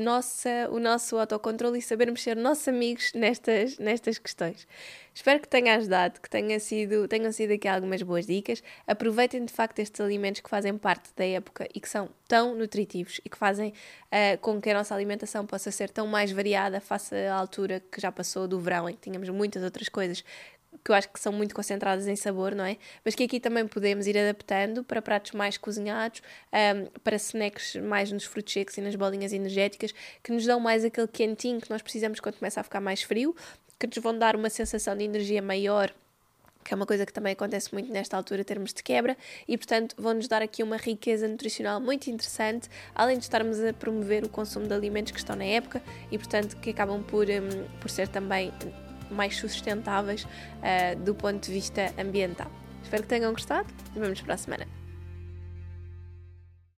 nossa, 0.00 0.68
o 0.70 0.80
nosso 0.80 1.16
autocontrole 1.16 1.78
e 1.78 1.82
sabermos 1.82 2.22
ser 2.22 2.36
nossos 2.36 2.66
amigos 2.66 3.12
nestas, 3.14 3.78
nestas 3.78 4.18
questões. 4.18 4.66
Espero 5.14 5.40
que 5.40 5.48
tenha 5.48 5.76
ajudado, 5.76 6.20
que 6.20 6.30
tenha 6.30 6.58
sido, 6.60 7.08
tenham 7.08 7.32
sido 7.32 7.52
aqui 7.52 7.66
algumas 7.66 8.02
boas 8.02 8.26
dicas. 8.26 8.62
Aproveitem 8.86 9.44
de 9.44 9.52
facto 9.52 9.78
estes 9.80 10.00
alimentos 10.00 10.40
que 10.40 10.48
fazem 10.48 10.76
parte 10.76 11.10
da 11.16 11.24
época 11.24 11.68
e 11.74 11.80
que 11.80 11.88
são 11.88 12.08
tão 12.26 12.54
nutritivos 12.54 13.20
e 13.24 13.28
que 13.28 13.36
fazem 13.36 13.70
uh, 13.70 14.38
com 14.40 14.60
que 14.60 14.70
a 14.70 14.74
nossa 14.74 14.94
alimentação 14.94 15.46
possa 15.46 15.70
ser 15.70 15.90
tão 15.90 16.06
mais 16.06 16.30
variada 16.30 16.80
face 16.80 17.14
à 17.14 17.34
altura 17.34 17.82
que 17.90 18.00
já 18.00 18.12
passou 18.12 18.46
do 18.46 18.60
verão, 18.60 18.88
em 18.88 18.94
que 18.94 19.00
tínhamos 19.00 19.28
muitas 19.28 19.62
outras 19.62 19.88
coisas 19.88 20.24
que 20.84 20.90
eu 20.90 20.94
acho 20.94 21.08
que 21.08 21.20
são 21.20 21.32
muito 21.32 21.54
concentradas 21.54 22.06
em 22.06 22.16
sabor, 22.16 22.54
não 22.54 22.64
é? 22.64 22.76
Mas 23.04 23.14
que 23.14 23.24
aqui 23.24 23.40
também 23.40 23.66
podemos 23.66 24.06
ir 24.06 24.16
adaptando 24.16 24.82
para 24.84 25.02
pratos 25.02 25.32
mais 25.32 25.56
cozinhados, 25.56 26.22
um, 26.52 27.00
para 27.00 27.16
snacks 27.16 27.76
mais 27.76 28.10
nos 28.12 28.24
frutos 28.24 28.52
secos 28.52 28.76
e 28.78 28.80
nas 28.80 28.94
bolinhas 28.94 29.32
energéticas, 29.32 29.94
que 30.22 30.32
nos 30.32 30.44
dão 30.44 30.60
mais 30.60 30.84
aquele 30.84 31.08
quentinho 31.08 31.60
que 31.60 31.70
nós 31.70 31.82
precisamos 31.82 32.20
quando 32.20 32.36
começa 32.38 32.60
a 32.60 32.64
ficar 32.64 32.80
mais 32.80 33.02
frio, 33.02 33.34
que 33.78 33.86
nos 33.86 33.98
vão 33.98 34.16
dar 34.18 34.34
uma 34.34 34.50
sensação 34.50 34.96
de 34.96 35.04
energia 35.04 35.42
maior 35.42 35.92
que 36.68 36.74
é 36.74 36.76
uma 36.76 36.84
coisa 36.84 37.06
que 37.06 37.12
também 37.14 37.32
acontece 37.32 37.72
muito 37.72 37.90
nesta 37.90 38.14
altura, 38.14 38.44
termos 38.44 38.74
de 38.74 38.82
quebra, 38.82 39.16
e 39.48 39.56
portanto 39.56 39.94
vão-nos 39.96 40.28
dar 40.28 40.42
aqui 40.42 40.62
uma 40.62 40.76
riqueza 40.76 41.26
nutricional 41.26 41.80
muito 41.80 42.10
interessante, 42.10 42.68
além 42.94 43.16
de 43.16 43.24
estarmos 43.24 43.58
a 43.64 43.72
promover 43.72 44.22
o 44.22 44.28
consumo 44.28 44.66
de 44.66 44.74
alimentos 44.74 45.12
que 45.12 45.18
estão 45.18 45.34
na 45.34 45.44
época 45.44 45.82
e 46.10 46.18
portanto 46.18 46.58
que 46.58 46.68
acabam 46.68 47.02
por, 47.02 47.26
um, 47.26 47.64
por 47.80 47.88
ser 47.88 48.06
também 48.08 48.52
mais 49.10 49.36
sustentáveis 49.36 50.24
uh, 50.24 50.98
do 51.04 51.14
ponto 51.14 51.46
de 51.46 51.52
vista 51.52 51.92
ambiental. 51.98 52.50
Espero 52.82 53.02
que 53.02 53.08
tenham 53.08 53.32
gostado 53.32 53.68
e 53.94 53.98
vemos 53.98 54.20
para 54.20 54.34
a 54.34 54.38
semana. 54.38 54.77